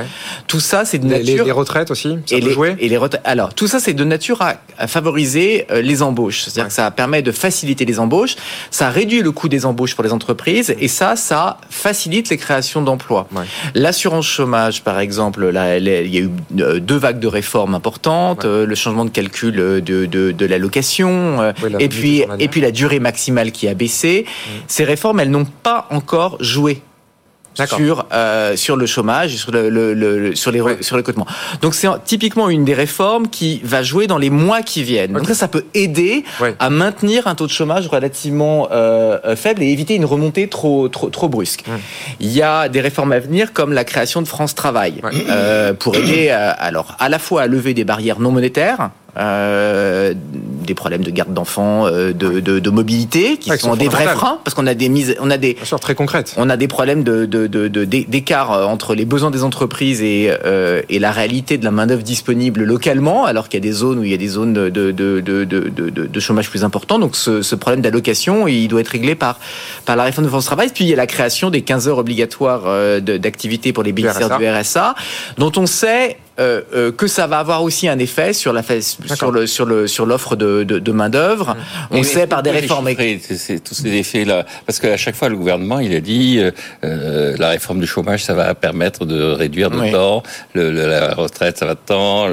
[0.47, 1.45] Tout ça, c'est de nature.
[1.45, 2.17] Les, retraites aussi.
[2.26, 2.76] Ça et, les, jouer?
[2.80, 3.21] et les retraites.
[3.23, 6.43] Alors, tout ça, c'est de nature à, à favoriser les embauches.
[6.43, 8.27] C'est-à-dire que ça permet de faciliter les embauches
[8.72, 12.82] ça réduit le coût des embauches pour les entreprises et ça, ça facilite les créations
[12.82, 13.28] d'emplois.
[13.76, 18.46] L'assurance chômage, par exemple, là, il y a eu euh, deux vagues de réformes importantes,
[18.46, 22.72] euh, le changement de calcul de, de, de l'allocation, euh, et puis et puis la
[22.72, 24.26] durée maximale qui a baissé.
[24.26, 24.52] Mm.
[24.68, 26.82] Ces réformes, elles n'ont pas encore joué
[27.65, 31.28] sur euh, sur le chômage, sur le, le, le sur les sur les recrutements.
[31.62, 35.13] Donc c'est typiquement une des réformes qui va jouer dans les mois qui viennent.
[35.13, 36.24] Donc ça, ça peut aider
[36.60, 40.88] à maintenir un taux de chômage relativement euh, euh, faible et éviter une remontée trop
[40.89, 41.63] trop trop brusque.
[42.20, 45.96] Il y a des réformes à venir comme la création de France Travail euh, pour
[45.96, 50.14] aider à, alors à la fois à lever des barrières non monétaires euh,
[50.68, 54.40] des problèmes de garde d'enfants, euh, de, de, de, mobilité, qui, sont, des vrais freins,
[54.44, 56.36] parce qu'on a des mises, on a des, très concrètes.
[56.38, 61.00] On a des problèmes de, d'écart euh, entre les besoins des entreprises et, euh, et
[61.00, 64.04] la réalité de la main d'œuvre disponible localement, alors qu'il y a des zones où
[64.04, 67.00] il y a des zones de, de, de, de, de chômage plus important.
[67.00, 69.40] Donc ce, ce problème d'allocation, il doit être réglé par
[69.86, 70.70] par la réforme de France Travail.
[70.74, 72.64] Puis il y a la création des 15 heures obligatoires
[73.02, 74.96] d'activité pour les bénéficiaires du RSA,
[75.38, 79.32] dont on sait euh, euh, que ça va avoir aussi un effet sur la sur
[79.32, 81.58] le sur le sur l'offre de, de, de main d'œuvre.
[81.89, 82.89] On sait par des réformes.
[83.17, 86.52] C'est tous ces effets là, parce qu'à chaque fois le gouvernement il a dit euh,
[86.84, 90.21] euh la réforme du chômage ça va permettre de réduire de temps,
[90.54, 92.28] le, la retraite ça va de temps.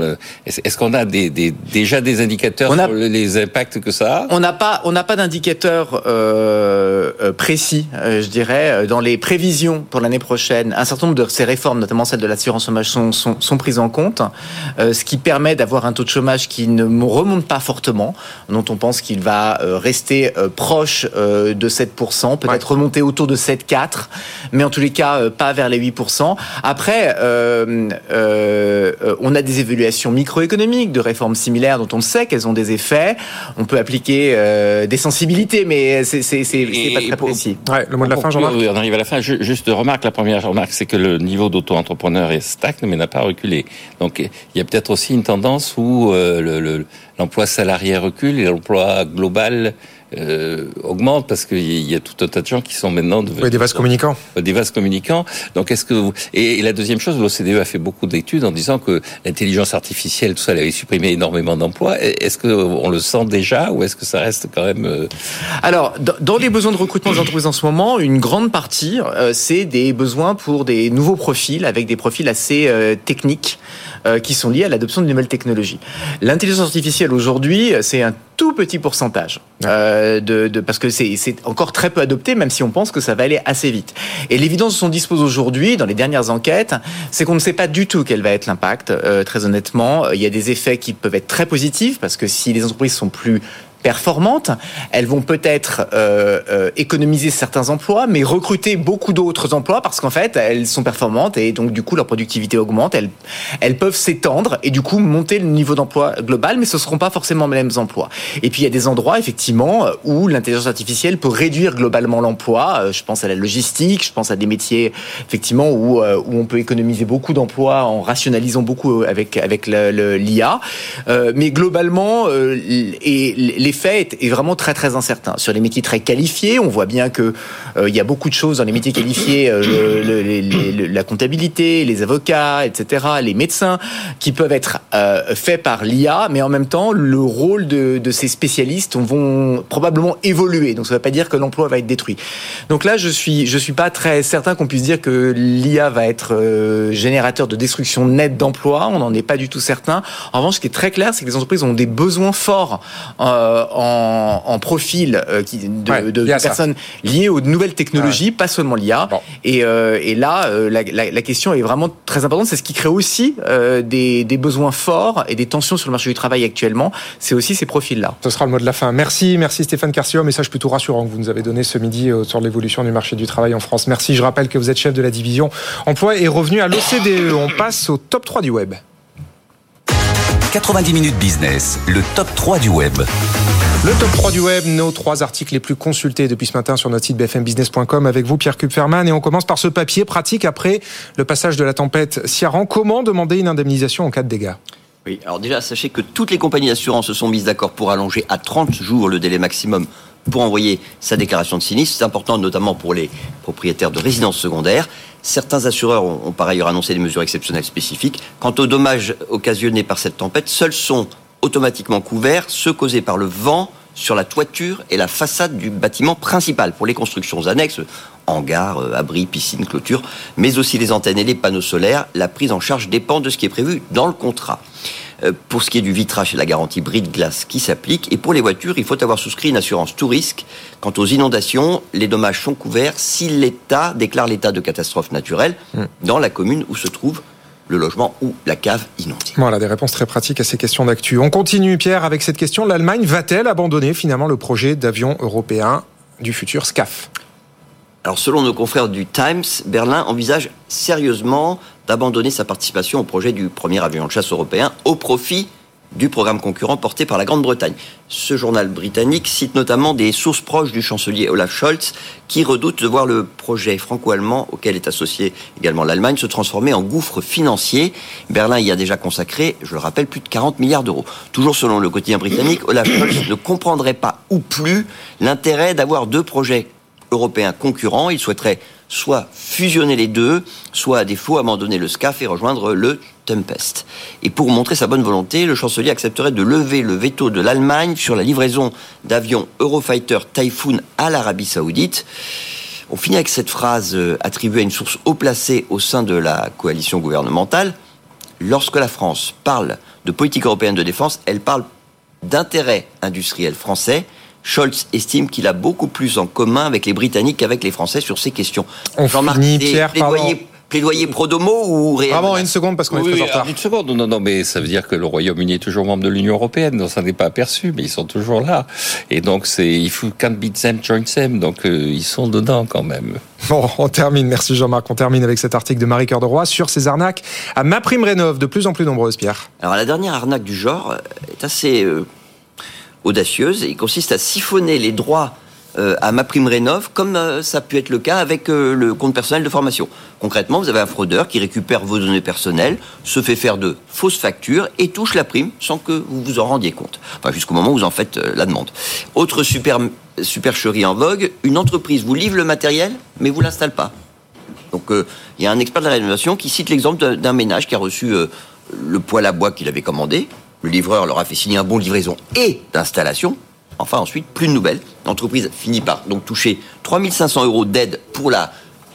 [0.45, 4.19] Est-ce qu'on a des, des, déjà des indicateurs on a, sur les impacts que ça
[4.19, 4.27] a?
[4.29, 10.03] On n'a pas on n'a pas d'indicateurs euh, précis, je dirais, dans les prévisions pour
[10.03, 10.75] l'année prochaine.
[10.77, 13.79] Un certain nombre de ces réformes, notamment celle de l'assurance chômage, sont, sont, sont prises
[13.79, 14.21] en compte,
[14.79, 18.15] ce qui permet d'avoir un taux de chômage qui ne remonte pas fortement,
[18.49, 24.09] dont on pense qu'il va rester proche de 7%, peut-être remonter autour de 7,4,
[24.53, 26.37] mais en tous les cas pas vers les 8%.
[26.63, 27.15] Après,
[29.21, 33.17] on a des évaluations microéconomiques de réformes similaires dont on sait qu'elles ont des effets.
[33.57, 36.33] On peut appliquer des sensibilités, mais c'est
[36.95, 37.57] pas très précis.
[37.71, 38.55] Ouais, le mot de la fin, Jean-Marc.
[38.55, 39.21] On arrive à la fin.
[39.21, 43.21] Juste remarque, la première remarque, c'est que le niveau d'auto-entrepreneur est stagne, mais n'a pas
[43.21, 43.65] reculé.
[44.01, 46.85] Donc, il y a peut-être aussi une tendance où euh,
[47.19, 49.75] l'emploi salarié recule et l'emploi global
[50.19, 53.51] euh, augmente parce qu'il y a tout un tas de gens qui sont maintenant devenus
[53.51, 54.17] des vases communicants.
[54.37, 55.25] Des vases communicants.
[55.55, 56.13] Donc est-ce que vous...
[56.33, 60.43] et, la deuxième chose, l'OCDE a fait beaucoup d'études en disant que l'intelligence artificielle, tout
[60.43, 62.01] ça, elle avait supprimé énormément d'emplois.
[62.01, 65.09] Est-ce que on le sent déjà ou est-ce que ça reste quand même euh,
[65.63, 69.33] Alors dans les besoins de recrutement des entreprises en ce moment, une grande partie euh,
[69.33, 72.71] c'est des besoins pour des nouveaux profils avec des profils assez
[73.05, 73.59] techniques
[74.23, 75.79] qui sont liés à l'adoption de nouvelles technologies.
[76.21, 79.41] L'intelligence artificielle aujourd'hui, c'est un tout petit pourcentage.
[79.65, 83.01] Euh, de, de, parce que c'est encore très peu adopté, même si on pense que
[83.01, 83.95] ça va aller assez vite.
[84.31, 86.75] Et l'évidence dont on dispose aujourd'hui, dans les dernières enquêtes,
[87.11, 90.11] c'est qu'on ne sait pas du tout quel va être l'impact, euh, très honnêtement.
[90.11, 92.95] Il y a des effets qui peuvent être très positifs, parce que si les entreprises
[92.95, 93.41] sont plus
[93.85, 94.51] performantes.
[94.93, 100.11] Elles vont peut-être euh, euh, économiser certains emplois, mais recruter beaucoup d'autres emplois parce qu'en
[100.11, 102.97] fait, elles sont performantes et donc du coup leur productivité augmente.
[103.61, 106.97] Elles, peuvent s'étendre et du coup monter le niveau d'emploi global, mais ce ne seront
[106.97, 108.09] pas forcément les mêmes emplois.
[108.43, 112.79] Et puis il y a des endroits effectivement où l'intelligence artificielle peut réduire globalement l'emploi.
[112.79, 114.93] Euh, je pense à la logistique, je pense à des métiers
[115.29, 120.61] effectivement où, où on peut économiser beaucoup d'emplois en rationalisant beaucoup avec avec l'IA.
[121.35, 125.35] mais globalement, et les fait est, vraiment très très incertain.
[125.37, 127.35] Sur les métiers très qualifiés, on voit bien que
[127.77, 132.03] euh, il y a beaucoup de choses dans les métiers qualifiés, euh, la comptabilité, les
[132.03, 133.79] avocats, etc., les médecins,
[134.19, 138.29] qui peuvent être euh, faits par l'IA, mais en même temps, le rôle de, ces
[138.29, 140.75] spécialistes vont probablement évoluer.
[140.75, 142.17] Donc ça ne veut pas dire que l'emploi va être détruit.
[142.69, 146.07] Donc là, je suis je suis pas très certain qu'on puisse dire que l'IA va
[146.07, 148.87] être générateur de destruction nette d'emplois.
[148.87, 150.03] On n'en est pas du tout certain.
[150.33, 152.81] En revanche, ce qui est très clair, c'est que les entreprises ont des besoins forts
[153.73, 159.09] en, profil euh, de, personnes liées aux nouvelles technologies, pas seulement l'IA.
[159.47, 162.47] Euh, et, là, euh, la, question est vraiment très importante.
[162.47, 163.37] C'est ce qui crée aussi
[163.85, 166.93] des, besoins forts et des tensions sur le marché du travail actuellement.
[167.19, 168.15] C'est aussi ces profils-là.
[168.23, 168.93] Ce sera le mot de la fin.
[168.93, 170.23] Merci, merci Stéphane Carcio.
[170.25, 173.27] Message plutôt rassurant que vous nous avez donné ce midi sur l'évolution du marché du
[173.27, 173.87] travail en France.
[173.87, 174.15] Merci.
[174.15, 175.51] Je rappelle que vous êtes chef de la division
[175.87, 177.33] emploi et revenu à l'OCDE.
[177.33, 178.75] On passe au top 3 du web.
[180.55, 182.93] 90 minutes business, le top 3 du web.
[182.97, 186.91] Le top 3 du web, nos trois articles les plus consultés depuis ce matin sur
[186.91, 190.81] notre site bfmbusiness.com avec vous Pierre Kupferman et on commence par ce papier pratique après
[191.17, 192.67] le passage de la tempête Ciaran.
[192.67, 194.53] Comment demander une indemnisation en cas de dégâts?
[195.07, 198.25] Oui, alors déjà, sachez que toutes les compagnies d'assurance se sont mises d'accord pour allonger
[198.29, 199.89] à 30 jours le délai maximum
[200.31, 201.99] pour envoyer sa déclaration de sinistre.
[201.99, 203.11] C'est important notamment pour les
[203.43, 204.89] propriétaires de résidences secondaires.
[205.23, 208.23] Certains assureurs ont, par ailleurs annoncé des mesures exceptionnelles spécifiques.
[208.41, 211.07] Quant aux dommages occasionnés par cette tempête, seuls sont
[211.41, 216.15] automatiquement couverts ceux causés par le vent sur la toiture et la façade du bâtiment
[216.15, 216.73] principal.
[216.73, 217.81] Pour les constructions annexes,
[218.27, 220.03] hangars, euh, abris, piscines, clôtures,
[220.37, 223.39] mais aussi les antennes et les panneaux solaires, la prise en charge dépend de ce
[223.39, 224.61] qui est prévu dans le contrat.
[225.25, 228.13] Euh, pour ce qui est du vitrage, et la garantie bris de glace qui s'applique.
[228.13, 230.45] Et pour les voitures, il faut avoir souscrit une assurance tout risque.
[230.81, 235.85] Quant aux inondations, les dommages sont couverts si l'État déclare l'état de catastrophe naturelle hmm.
[236.03, 237.23] dans la commune où se trouve
[237.69, 239.33] le logement ou la cave inondée.
[239.37, 241.19] Voilà, des réponses très pratiques à ces questions d'actu.
[241.19, 242.67] On continue, Pierre, avec cette question.
[242.67, 245.85] L'Allemagne va-t-elle abandonner finalement le projet d'avion européen
[246.21, 247.11] du futur SCAF?
[248.05, 253.49] Alors selon nos confrères du Times, Berlin envisage sérieusement d'abandonner sa participation au projet du
[253.49, 255.49] premier avion de chasse européen au profit
[255.95, 257.75] du programme concurrent porté par la Grande-Bretagne.
[258.09, 261.93] Ce journal britannique cite notamment des sources proches du chancelier Olaf Scholz
[262.27, 266.83] qui redoute de voir le projet franco-allemand auquel est associé également l'Allemagne se transformer en
[266.83, 267.93] gouffre financier.
[268.31, 271.05] Berlin y a déjà consacré, je le rappelle, plus de 40 milliards d'euros.
[271.33, 274.87] Toujours selon le quotidien britannique, Olaf Scholz ne comprendrait pas ou plus
[275.21, 276.67] l'intérêt d'avoir deux projets
[277.13, 278.11] européens concurrents.
[278.11, 278.59] Il souhaiterait
[278.95, 283.87] soit fusionner les deux, soit à défaut abandonner le SCAF et rejoindre le Tempest.
[284.23, 287.97] Et pour montrer sa bonne volonté, le chancelier accepterait de lever le veto de l'Allemagne
[287.97, 292.07] sur la livraison d'avions Eurofighter Typhoon à l'Arabie Saoudite.
[292.91, 296.15] On finit avec cette phrase euh, attribuée à une source haut placée au sein de
[296.15, 297.75] la coalition gouvernementale.
[298.41, 301.65] Lorsque la France parle de politique européenne de défense, elle parle
[302.23, 304.07] d'intérêt industriel français
[304.45, 308.19] Scholz estime qu'il a beaucoup plus en commun avec les Britanniques qu'avec les Français sur
[308.19, 308.65] ces questions.
[308.97, 309.93] On finit, Pierre,
[310.75, 313.49] Plaidoyer pro domo ou réel Vraiment une seconde parce qu'on est très en retard.
[313.49, 316.09] Une seconde, non, non, mais ça veut dire que le Royaume-Uni est toujours membre de
[316.09, 318.67] l'Union européenne, donc ça n'est pas aperçu, mais ils sont toujours là.
[319.11, 322.67] Et donc c'est, il faut can't beat them, join them, donc euh, ils sont dedans
[322.69, 323.19] quand même.
[323.49, 326.47] Bon, on termine, merci Jean-Marc, on termine avec cet article de Marie Cœur de Roy
[326.47, 327.23] sur ces arnaques
[327.55, 329.51] à ma prime rénov, de plus en plus nombreuses, Pierre.
[329.61, 330.97] Alors la dernière arnaque du genre
[331.31, 332.05] est assez euh,
[333.05, 335.35] audacieuse et consiste à siphonner les droits
[335.77, 338.75] euh, à ma prime rénov, comme euh, ça a pu être le cas avec euh,
[338.75, 339.89] le compte personnel de formation.
[340.21, 344.17] Concrètement, vous avez un fraudeur qui récupère vos données personnelles, se fait faire de fausses
[344.17, 347.01] factures et touche la prime sans que vous vous en rendiez compte.
[347.19, 348.71] Enfin, jusqu'au moment où vous en faites la demande.
[349.17, 349.81] Autre super,
[350.23, 353.91] supercherie en vogue, une entreprise vous livre le matériel, mais vous l'installe pas.
[354.71, 357.75] Donc, il y a un expert de la rénovation qui cite l'exemple d'un ménage qui
[357.75, 358.13] a reçu
[358.73, 360.29] le poêle à bois qu'il avait commandé.
[360.65, 363.37] Le livreur leur a fait signer un bon de livraison et d'installation.
[363.79, 364.81] Enfin, ensuite, plus de nouvelles.
[365.05, 368.51] L'entreprise finit par donc toucher 3500 euros d'aide pour la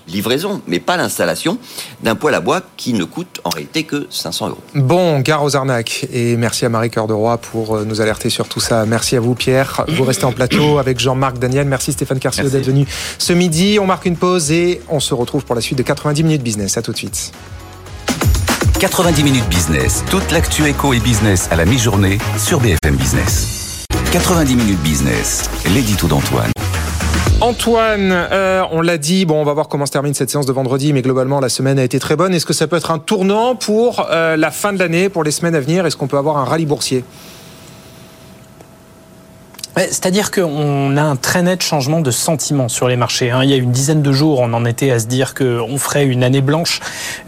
[0.08, 1.60] livraison, mais pas l'installation
[2.02, 4.58] d'un poêle à bois qui ne coûte en réalité que 500 euros.
[4.74, 6.08] Bon, gare aux arnaques.
[6.12, 8.88] Et merci à Marie Cœur de Roy pour euh, nous alerter sur tout ça.
[8.88, 9.86] Merci à vous, Pierre.
[9.90, 11.68] Vous restez en plateau avec Jean-Marc Daniel.
[11.68, 12.88] Merci Stéphane Carcio d'être venu
[13.20, 13.78] ce midi.
[13.80, 16.80] On marque une pause et on se retrouve pour la suite de 90 minutes business.
[16.80, 17.32] À tout de suite.
[18.80, 20.06] 90 minutes business.
[20.10, 23.86] Toute l'actu éco et business à la mi-journée sur BFM Business.
[24.14, 26.52] 90 minutes business, l'édito d'Antoine.
[27.42, 30.54] Antoine, euh, on l'a dit, bon, on va voir comment se termine cette séance de
[30.54, 32.34] vendredi, mais globalement, la semaine a été très bonne.
[32.34, 35.32] Est-ce que ça peut être un tournant pour euh, la fin de l'année, pour les
[35.32, 35.86] semaines à venir?
[35.86, 37.04] Est-ce qu'on peut avoir un rallye boursier?
[39.76, 43.32] C'est-à-dire qu'on a un très net changement de sentiment sur les marchés.
[43.32, 43.44] Hein.
[43.44, 46.06] Il y a une dizaine de jours, on en était à se dire qu'on ferait
[46.06, 46.80] une année blanche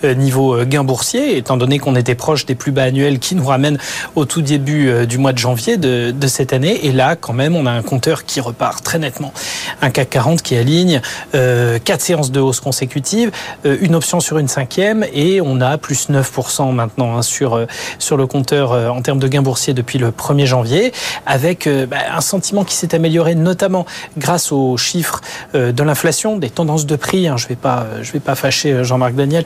[0.04, 3.36] euh, niveau euh, gain boursier, étant donné qu'on était proche des plus bas annuels qui
[3.36, 3.77] nous ramènent
[4.15, 6.86] au tout début euh, du mois de janvier de, cette année.
[6.86, 9.34] Et là, quand même, on a un compteur qui repart très nettement.
[9.82, 11.01] Un CAC 40 qui aligne
[11.32, 13.32] quatre séances de hausse consécutives,
[13.65, 17.65] une option sur une cinquième, et on a plus 9% maintenant hein, sur,
[17.99, 20.93] sur le compteur en termes de gain boursier depuis le 1er janvier,
[21.25, 23.85] avec bah, un sentiment qui s'est amélioré notamment
[24.17, 25.21] grâce aux chiffres
[25.53, 27.27] euh, de l'inflation, des tendances de prix.
[27.27, 29.45] Hein, je vais pas, euh, vais pas fâcher euh, Jean-Marc Daniel,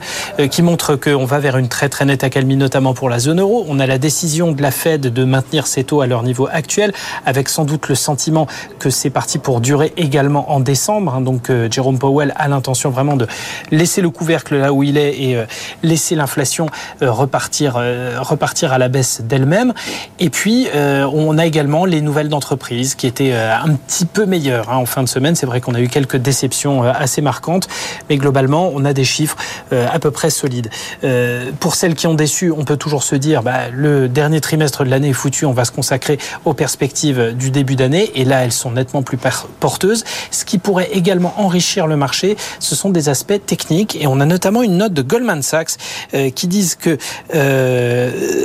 [0.51, 3.65] qui montre qu'on va vers une très très nette accalmie, notamment pour la zone euro.
[3.67, 6.93] On a la décision de la Fed de maintenir ses taux à leur niveau actuel,
[7.25, 8.47] avec sans doute le sentiment
[8.79, 11.15] que c'est parti pour durer également en décembre.
[11.15, 11.21] Hein.
[11.21, 13.27] Donc Jérôme Powell a l'intention vraiment de
[13.71, 15.43] laisser le couvercle là où il est et
[15.83, 16.67] laisser l'inflation
[17.01, 17.75] repartir,
[18.19, 19.73] repartir à la baisse d'elle-même.
[20.19, 22.29] Et puis on a également les nouvelles
[22.83, 25.35] qui était euh, un petit peu meilleure hein, en fin de semaine.
[25.35, 27.67] C'est vrai qu'on a eu quelques déceptions euh, assez marquantes,
[28.09, 29.38] mais globalement, on a des chiffres
[29.71, 30.69] euh, à peu près solides.
[31.59, 34.89] Pour celles qui ont déçu, on peut toujours se dire, bah, le dernier trimestre de
[34.89, 38.51] l'année est foutu, on va se consacrer aux perspectives du début d'année, et là, elles
[38.51, 39.17] sont nettement plus
[39.59, 40.03] porteuses.
[40.31, 44.25] Ce qui pourrait également enrichir le marché, ce sont des aspects techniques, et on a
[44.25, 45.77] notamment une note de Goldman Sachs
[46.33, 46.97] qui disent que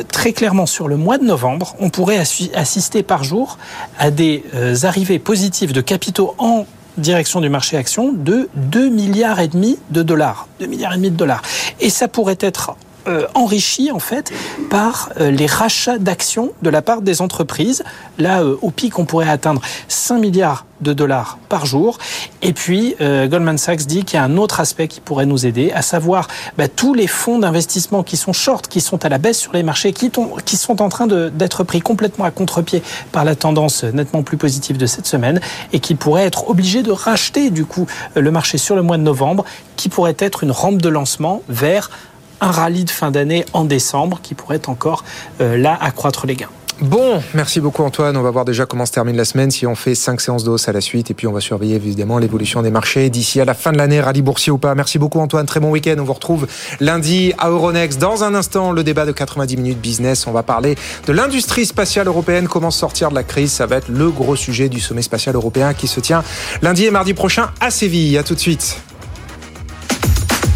[0.03, 3.59] très clairement sur le mois de novembre, on pourrait assister par jour
[3.99, 6.67] à des euh, arrivées positives de capitaux en
[6.99, 10.49] direction du marché action de 2 milliards et demi de dollars.
[10.61, 11.43] 2 milliards et demi de dollars.
[11.81, 12.77] Et ça pourrait être
[13.09, 14.31] euh, enrichi en fait
[14.69, 17.83] par euh, les rachats d'actions de la part des entreprises.
[18.19, 21.99] Là, euh, au pic, on pourrait atteindre 5 milliards de dollars par jour.
[22.41, 25.73] Et puis, Goldman Sachs dit qu'il y a un autre aspect qui pourrait nous aider,
[25.73, 29.39] à savoir bah, tous les fonds d'investissement qui sont short, qui sont à la baisse
[29.39, 30.11] sur les marchés, qui,
[30.47, 32.83] qui sont en train d'être pris complètement à contre-pied
[33.13, 35.43] par la tendance nettement plus positive de cette semaine
[35.75, 39.03] et qui pourraient être obligés de racheter du coup le marché sur le mois de
[39.03, 39.45] novembre,
[39.77, 41.91] qui pourrait être une rampe de lancement vers
[42.41, 45.05] un rallye de fin d'année en décembre qui pourrait encore
[45.41, 46.49] euh, là accroître les gains.
[46.81, 48.17] Bon, merci beaucoup Antoine.
[48.17, 50.51] On va voir déjà comment se termine la semaine, si on fait cinq séances de
[50.51, 53.45] hausse à la suite, et puis on va surveiller évidemment l'évolution des marchés d'ici à
[53.45, 54.75] la fin de l'année, rallye boursier ou pas.
[54.75, 55.97] Merci beaucoup Antoine, très bon week-end.
[55.99, 56.47] On vous retrouve
[56.81, 57.99] lundi à Euronext.
[58.01, 60.27] Dans un instant, le débat de 90 minutes business.
[60.27, 60.77] On va parler
[61.07, 63.53] de l'industrie spatiale européenne, comment sortir de la crise?
[63.53, 66.25] Ça va être le gros sujet du sommet spatial européen qui se tient
[66.63, 68.17] lundi et mardi prochain à Séville.
[68.17, 68.81] À tout de suite.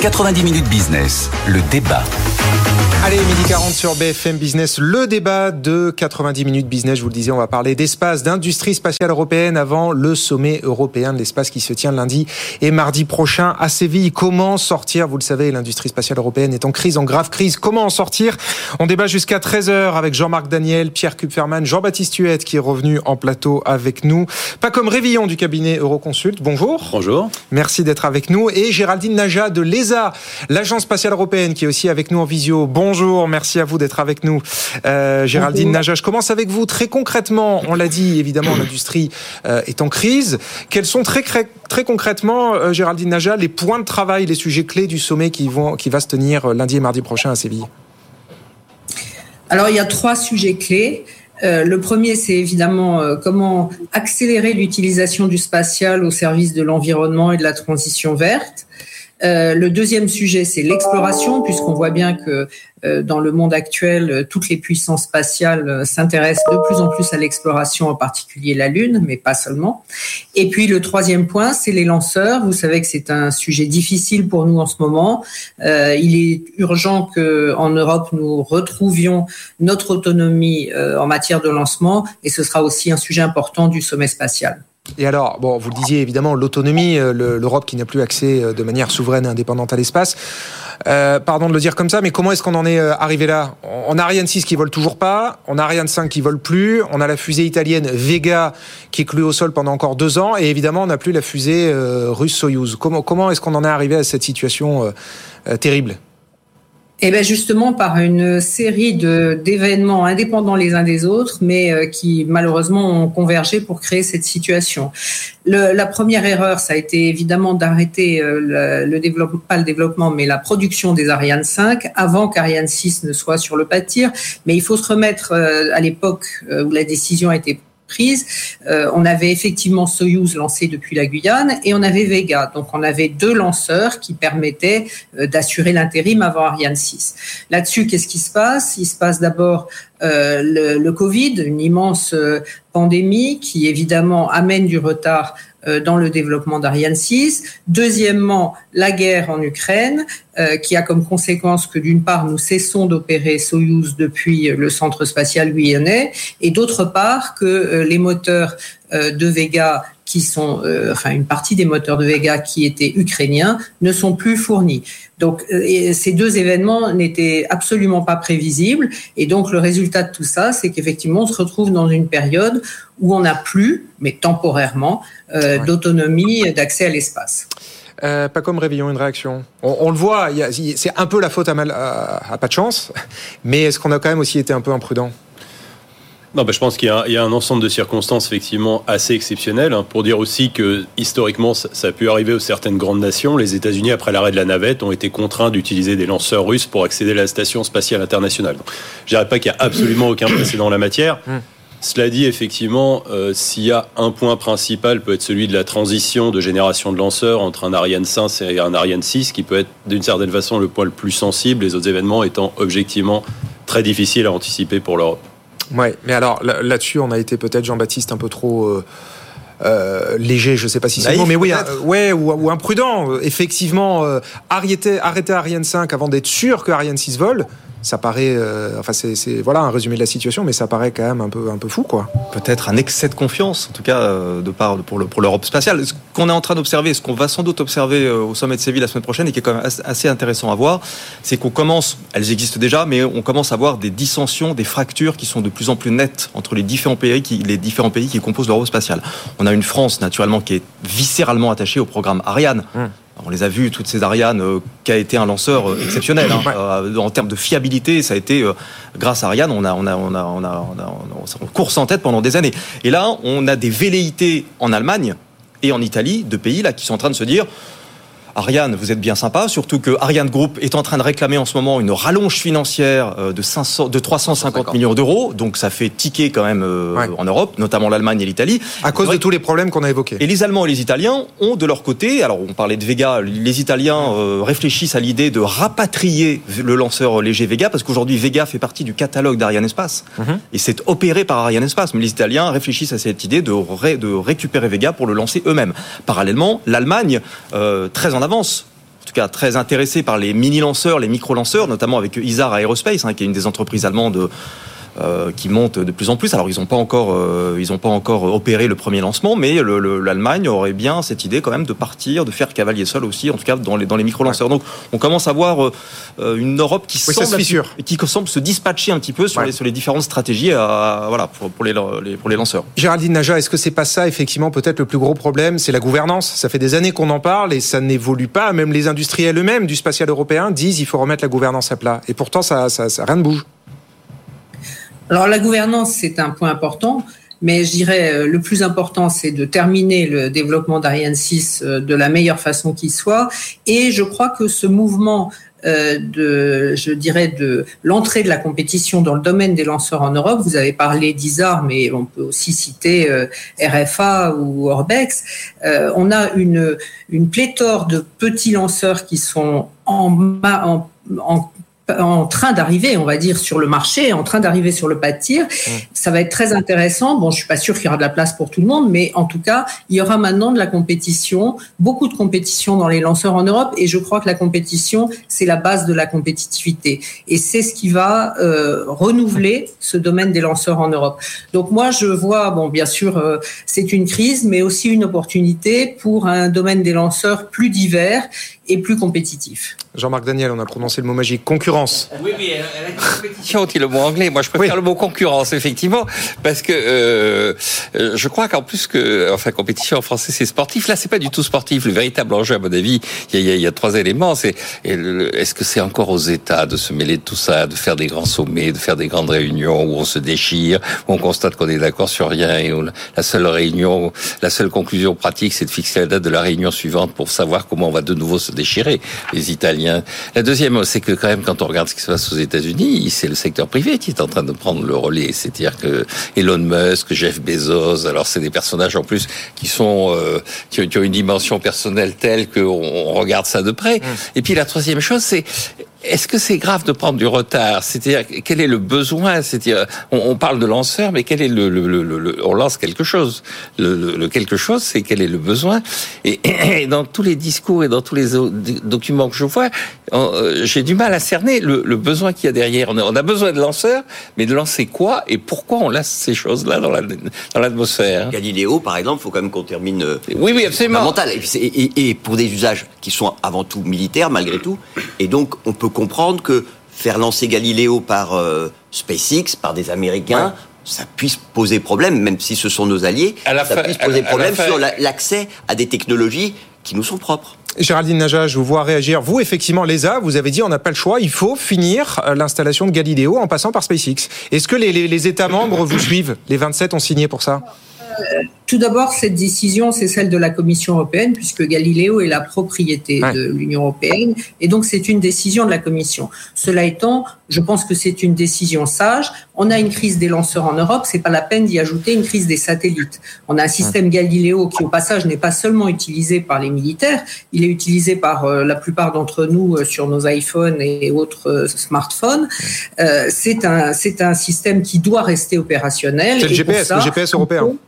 [0.00, 1.28] 90 minutes business.
[1.48, 2.04] Le débat.
[3.04, 6.98] Allez, midi 40 sur BFM Business, le débat de 90 minutes business.
[6.98, 11.12] Je vous le disais, on va parler d'espace, d'industrie spatiale européenne avant le sommet européen
[11.12, 12.26] de l'espace qui se tient lundi
[12.60, 14.10] et mardi prochain à Séville.
[14.10, 17.56] Comment sortir Vous le savez, l'industrie spatiale européenne est en crise, en grave crise.
[17.56, 18.36] Comment en sortir?
[18.80, 23.16] On débat jusqu'à 13h avec Jean-Marc Daniel, Pierre Kupferman, Jean-Baptiste Huette qui est revenu en
[23.16, 24.26] plateau avec nous.
[24.60, 26.42] Pas comme Révillon du cabinet Euroconsult.
[26.42, 26.88] Bonjour.
[26.92, 27.30] Bonjour.
[27.52, 28.50] Merci d'être avec nous.
[28.50, 29.87] Et Géraldine Naja de Les
[30.48, 32.66] l'agence spatiale européenne, qui est aussi avec nous en visio.
[32.66, 34.42] Bonjour, merci à vous d'être avec nous.
[34.86, 37.62] Euh, Géraldine Naja, je commence avec vous très concrètement.
[37.68, 39.10] On l'a dit, évidemment, l'industrie
[39.46, 40.38] euh, est en crise.
[40.70, 44.86] Quels sont très, très concrètement, euh, Géraldine Naja, les points de travail, les sujets clés
[44.86, 47.64] du sommet qui, vont, qui va se tenir lundi et mardi prochain à Séville?
[49.50, 51.04] Alors, il y a trois sujets clés.
[51.42, 57.32] Euh, le premier, c'est évidemment euh, comment accélérer l'utilisation du spatial au service de l'environnement
[57.32, 58.66] et de la transition verte.
[59.24, 62.48] Euh, le deuxième sujet, c'est l'exploration, puisqu'on voit bien que
[62.84, 67.12] euh, dans le monde actuel, euh, toutes les puissances spatiales s'intéressent de plus en plus
[67.12, 69.84] à l'exploration, en particulier la Lune, mais pas seulement.
[70.36, 72.44] Et puis le troisième point, c'est les lanceurs.
[72.44, 75.24] Vous savez que c'est un sujet difficile pour nous en ce moment.
[75.60, 79.26] il est urgent que en Europe nous retrouvions
[79.58, 84.06] notre autonomie en matière de lancement, et ce sera aussi un sujet important du sommet
[84.06, 84.62] spatial.
[84.96, 88.52] Et alors, bon, vous le disiez évidemment, l'autonomie, euh, l'Europe qui n'a plus accès euh,
[88.52, 90.16] de manière souveraine et indépendante à l'espace.
[90.86, 93.56] Euh, pardon de le dire comme ça, mais comment est-ce qu'on en est arrivé là?
[93.88, 96.82] On a Ariane 6 qui vole toujours pas, on a Ariane 5 qui vole plus,
[96.92, 98.52] on a la fusée italienne Vega
[98.92, 101.72] qui est au sol pendant encore deux ans, et évidemment on n'a plus la fusée
[101.74, 102.76] russe Soyuz.
[102.76, 104.92] Comment, comment est-ce qu'on en est arrivé à cette situation
[105.60, 105.96] terrible?
[107.00, 111.86] Eh bien justement par une série de d'événements indépendants les uns des autres, mais euh,
[111.86, 114.90] qui malheureusement ont convergé pour créer cette situation.
[115.46, 119.62] Le, la première erreur, ça a été évidemment d'arrêter euh, le, le, développement, pas le
[119.62, 124.10] développement, mais la production des Ariane 5 avant qu'Ariane 6 ne soit sur le pâtir.
[124.44, 127.60] Mais il faut se remettre euh, à l'époque où la décision a été
[128.66, 132.50] Euh, on avait effectivement Soyuz lancé depuis la Guyane et on avait Vega.
[132.54, 134.86] Donc on avait deux lanceurs qui permettaient
[135.18, 137.46] euh, d'assurer l'intérim avant Ariane 6.
[137.50, 138.76] Là-dessus, qu'est-ce qui se passe?
[138.76, 139.68] Il se passe d'abord
[140.02, 142.14] euh, le, Covid, une immense
[142.72, 145.34] pandémie qui évidemment amène du retard
[145.66, 147.42] dans le développement d'Ariane 6.
[147.66, 150.06] Deuxièmement, la guerre en Ukraine,
[150.38, 155.04] euh, qui a comme conséquence que d'une part, nous cessons d'opérer Soyuz depuis le centre
[155.04, 158.56] spatial guyanais, et d'autre part, que euh, les moteurs
[158.90, 163.92] de Vega qui sont, enfin une partie des moteurs de Vega qui étaient ukrainiens, ne
[163.92, 164.82] sont plus fournis.
[165.18, 165.44] Donc
[165.92, 168.88] ces deux événements n'étaient absolument pas prévisibles,
[169.18, 172.62] et donc le résultat de tout ça, c'est qu'effectivement on se retrouve dans une période
[173.00, 175.02] où on n'a plus, mais temporairement,
[175.34, 177.48] euh, d'autonomie d'accès à l'espace.
[178.04, 179.44] Euh, pas comme Réveillon, une réaction.
[179.62, 182.92] On, le voit, c'est un peu la faute à, mal, à, pas de chance,
[183.44, 185.10] mais est-ce qu'on a quand même aussi été un peu imprudent?
[186.38, 189.72] Non, bah, je pense qu'il y, y, a un ensemble de circonstances effectivement assez exceptionnelles.
[189.72, 193.36] Hein, pour dire aussi que historiquement, ça, ça, a pu arriver aux certaines grandes nations.
[193.36, 196.84] Les États-Unis, après l'arrêt de la navette, ont été contraints d'utiliser des lanceurs russes pour
[196.84, 198.56] accéder à la station spatiale internationale.
[198.56, 198.66] Donc,
[199.04, 201.18] je dirais pas qu'il y a absolument aucun précédent en la matière.
[201.26, 201.40] Hum.
[201.80, 205.64] Cela dit, effectivement, euh, s'il y a un point principal, peut être celui de la
[205.64, 209.58] transition de génération de lanceurs entre un Ariane 5 et un Ariane 6, qui peut
[209.58, 213.24] être d'une certaine façon le point le plus sensible, les autres événements étant objectivement
[213.66, 215.27] très difficiles à anticiper pour l'Europe.
[215.74, 218.66] Ouais, mais alors là-dessus, on a été peut-être Jean-Baptiste un peu trop.
[218.66, 218.84] Euh...
[219.64, 222.50] Euh, léger, je sais pas si c'est le mot, mais oui, euh, ouais, ou, ou,
[222.50, 223.18] imprudent.
[223.20, 227.44] Effectivement, euh, arrêter, arrêter Ariane 5 avant d'être sûr que Ariane 6 vole,
[227.88, 231.04] ça paraît, euh, enfin c'est voilà un résumé de la situation, mais ça paraît quand
[231.04, 232.06] même un peu un peu fou quoi.
[232.32, 235.46] Peut-être un excès de confiance, en tout cas euh, de part pour le pour l'Europe
[235.46, 235.86] spatiale.
[235.86, 238.56] Ce qu'on est en train d'observer, ce qu'on va sans doute observer euh, au sommet
[238.56, 240.80] de Séville la semaine prochaine et qui est quand même assez intéressant à voir,
[241.22, 245.16] c'est qu'on commence, elles existent déjà, mais on commence à voir des dissensions, des fractures
[245.16, 248.08] qui sont de plus en plus nettes entre les différents pays qui les différents pays
[248.08, 249.02] qui composent l'Europe spatiale.
[249.38, 252.64] On a une France naturellement qui est viscéralement attachée au programme Ariane.
[252.74, 252.90] Hum.
[253.28, 256.32] On les a vus, toutes ces Ariane, euh, qui a été un lanceur euh, exceptionnel.
[256.32, 256.40] Hein.
[256.46, 258.42] Euh, en termes de fiabilité, ça a été,
[258.98, 260.66] grâce à Ariane, on a, on, a, on, a, on, a,
[261.42, 262.52] on, course en tête pendant des années.
[262.84, 265.14] Et là, on a des velléités en Allemagne
[265.62, 267.44] et en Italie, de pays là, qui sont en train de se dire
[268.38, 271.44] Ariane, vous êtes bien sympa, surtout que Ariane Group est en train de réclamer en
[271.44, 275.88] ce moment une rallonge financière euh, de, 500, de 350 millions d'euros, donc ça fait
[275.88, 278.60] ticker quand même euh, en Europe, notamment l'Allemagne et l'Italie.
[278.84, 280.18] À cause de tous les problèmes qu'on a évoqués.
[280.20, 283.20] Et les Allemands et les Italiens ont de leur côté, alors on parlait de Vega,
[283.20, 288.46] les Italiens euh, réfléchissent à l'idée de rapatrier le lanceur léger Vega, parce qu'aujourd'hui Vega
[288.46, 290.38] fait partie du catalogue d'Ariane Espace, mhm.
[290.52, 294.14] et c'est opéré par Ariane Espace, mais les Italiens réfléchissent à cette idée de, de
[294.14, 295.72] récupérer Vega pour le lancer eux-mêmes.
[296.06, 297.20] Parallèlement, l'Allemagne,
[297.92, 298.42] très en avance en
[299.06, 303.24] tout cas très intéressé par les mini-lanceurs, les micro-lanceurs, notamment avec Isar Aerospace, hein, qui
[303.24, 304.28] est une des entreprises allemandes
[305.36, 306.34] qui monte de plus en plus.
[306.34, 307.16] Alors ils n'ont pas encore,
[307.58, 311.50] ils ont pas encore opéré le premier lancement, mais l'Allemagne aurait bien cette idée quand
[311.50, 314.04] même de partir, de faire cavalier seul aussi, en tout cas dans les dans les
[314.04, 314.48] micro lanceurs.
[314.48, 315.70] Donc on commence à voir
[316.18, 317.36] une Europe qui semble
[317.84, 321.26] qui semble se dispatcher un petit peu sur les sur les différentes stratégies à, voilà
[321.26, 321.74] pour, pour les,
[322.16, 322.64] pour les lanceurs.
[322.76, 325.80] Géraldine Naja, est-ce que c'est pas ça effectivement peut-être le plus gros problème, c'est la
[325.80, 326.26] gouvernance?
[326.26, 328.52] Ça fait des années qu'on en parle et ça n'évolue pas.
[328.52, 332.00] Même les industriels eux-mêmes du spatial européen disent il faut remettre la gouvernance à plat.
[332.08, 333.44] Et pourtant, ça, ça, rien ne bouge.
[335.10, 337.04] Alors la gouvernance, c'est un point important.
[337.40, 341.80] Mais je dirais euh, le plus important, c'est de terminer le développement d'Ariane 6 euh,
[341.80, 343.28] de la meilleure façon qui soit.
[343.66, 345.30] Et je crois que ce mouvement
[345.64, 350.10] euh, de, je dirais, de l'entrée de la compétition dans le domaine des lanceurs en
[350.10, 350.40] Europe.
[350.42, 353.08] Vous avez parlé d'ISAR, mais on peut aussi citer
[353.60, 355.24] RFA ou Orbex.
[355.64, 356.76] On a une,
[357.08, 361.52] une pléthore de petits lanceurs qui sont en, en, en
[361.90, 365.12] en train d'arriver, on va dire, sur le marché, en train d'arriver sur le pas
[365.12, 365.46] de tir.
[365.92, 367.18] Ça va être très intéressant.
[367.18, 368.90] Bon, je suis pas sûr qu'il y aura de la place pour tout le monde,
[368.90, 372.88] mais en tout cas, il y aura maintenant de la compétition, beaucoup de compétition dans
[372.88, 376.06] les lanceurs en Europe, et je crois que la compétition, c'est la base de la
[376.06, 381.20] compétitivité, et c'est ce qui va euh, renouveler ce domaine des lanceurs en Europe.
[381.52, 385.96] Donc moi, je vois, bon, bien sûr, euh, c'est une crise, mais aussi une opportunité
[386.00, 388.24] pour un domaine des lanceurs plus divers
[388.68, 389.76] et plus compétitif.
[389.94, 392.10] Jean-Marc Daniel, on a prononcé le mot magique, concurrence.
[392.22, 394.30] Oui, oui, la compétition, dit le mot anglais?
[394.30, 396.06] Moi, je préfère le mot concurrence, effectivement,
[396.42, 397.54] parce que euh,
[397.94, 400.88] je crois qu'en plus que, enfin, compétition en français, c'est sportif.
[400.88, 401.84] Là, c'est pas du tout sportif.
[401.84, 403.00] Le véritable enjeu, à mon avis,
[403.32, 404.34] il y a, y a, trois éléments.
[404.34, 404.54] C'est
[404.84, 408.06] est-ce que c'est encore aux États de se mêler de tout ça, de faire des
[408.06, 411.68] grands sommets, de faire des grandes réunions où on se déchire, où on constate qu'on
[411.68, 414.12] est d'accord sur rien et où la seule réunion,
[414.42, 417.66] la seule conclusion pratique, c'est de fixer la date de la réunion suivante pour savoir
[417.66, 419.00] comment on va de nouveau se déchirer,
[419.32, 420.02] les Italiens.
[420.34, 423.08] La deuxième, c'est que quand même, quand on regarde ce qui se passe aux États-Unis,
[423.10, 425.32] c'est le secteur privé qui est en train de prendre le relais.
[425.32, 426.04] C'est-à-dire que
[426.36, 430.40] Elon Musk, Jeff Bezos, alors c'est des personnages en plus qui sont euh,
[430.70, 433.98] qui, ont une dimension personnelle telle qu'on regarde ça de près.
[433.98, 434.36] Mmh.
[434.36, 435.44] Et puis la troisième chose, c'est
[436.04, 437.82] est-ce que c'est grave de prendre du retard?
[437.82, 439.42] C'est-à-dire, quel est le besoin?
[439.42, 443.42] C'est-à-dire, on, parle de lanceur, mais quel est le, le, le, on lance quelque chose.
[443.78, 445.82] Le, quelque chose, c'est quel est le besoin?
[446.24, 448.28] Et, dans tous les discours et dans tous les
[448.84, 449.70] documents que je vois,
[450.12, 452.90] euh, j'ai du mal à cerner le, besoin qu'il y a derrière.
[452.90, 454.04] On a, besoin de lanceurs,
[454.36, 456.90] mais de lancer quoi et pourquoi on laisse ces choses-là dans
[457.60, 458.26] l'atmosphère?
[458.26, 460.02] La, Galiléo, par exemple, il faut quand même qu'on termine.
[460.02, 461.12] Euh, oui, oui, absolument.
[461.54, 464.78] et, et pour des usages qui sont avant tout militaires, malgré tout,
[465.18, 470.54] et donc on peut comprendre que faire lancer Galiléo par euh, SpaceX, par des Américains,
[470.84, 474.78] ça puisse poser problème, même si ce sont nos alliés, ça puisse poser problème sur
[474.78, 477.56] l'accès à des technologies qui nous sont propres.
[477.78, 479.20] Géraldine Naja, je vous vois réagir.
[479.20, 482.34] Vous, effectivement, l'ESA, vous avez dit on n'a pas le choix, il faut finir euh,
[482.34, 484.28] l'installation de Galiléo en passant par SpaceX.
[484.50, 486.36] Est-ce que les, les États membres vous suivent?
[486.48, 487.62] Les 27 ont signé pour ça?
[488.68, 493.20] Tout d'abord, cette décision, c'est celle de la Commission européenne, puisque Galiléo est la propriété
[493.20, 496.28] de l'Union européenne, et donc c'est une décision de la Commission.
[496.54, 499.32] Cela étant, je pense que c'est une décision sage.
[499.54, 502.22] On a une crise des lanceurs en Europe, c'est pas la peine d'y ajouter une
[502.22, 503.22] crise des satellites.
[503.48, 507.24] On a un système Galiléo qui, au passage, n'est pas seulement utilisé par les militaires,
[507.52, 511.48] il est utilisé par euh, la plupart d'entre nous euh, sur nos iPhones et autres
[511.48, 512.48] euh, smartphones.
[513.30, 516.42] c'est un, c'est un système qui doit rester opérationnel.
[516.42, 517.78] C'est le GPS, le GPS européen.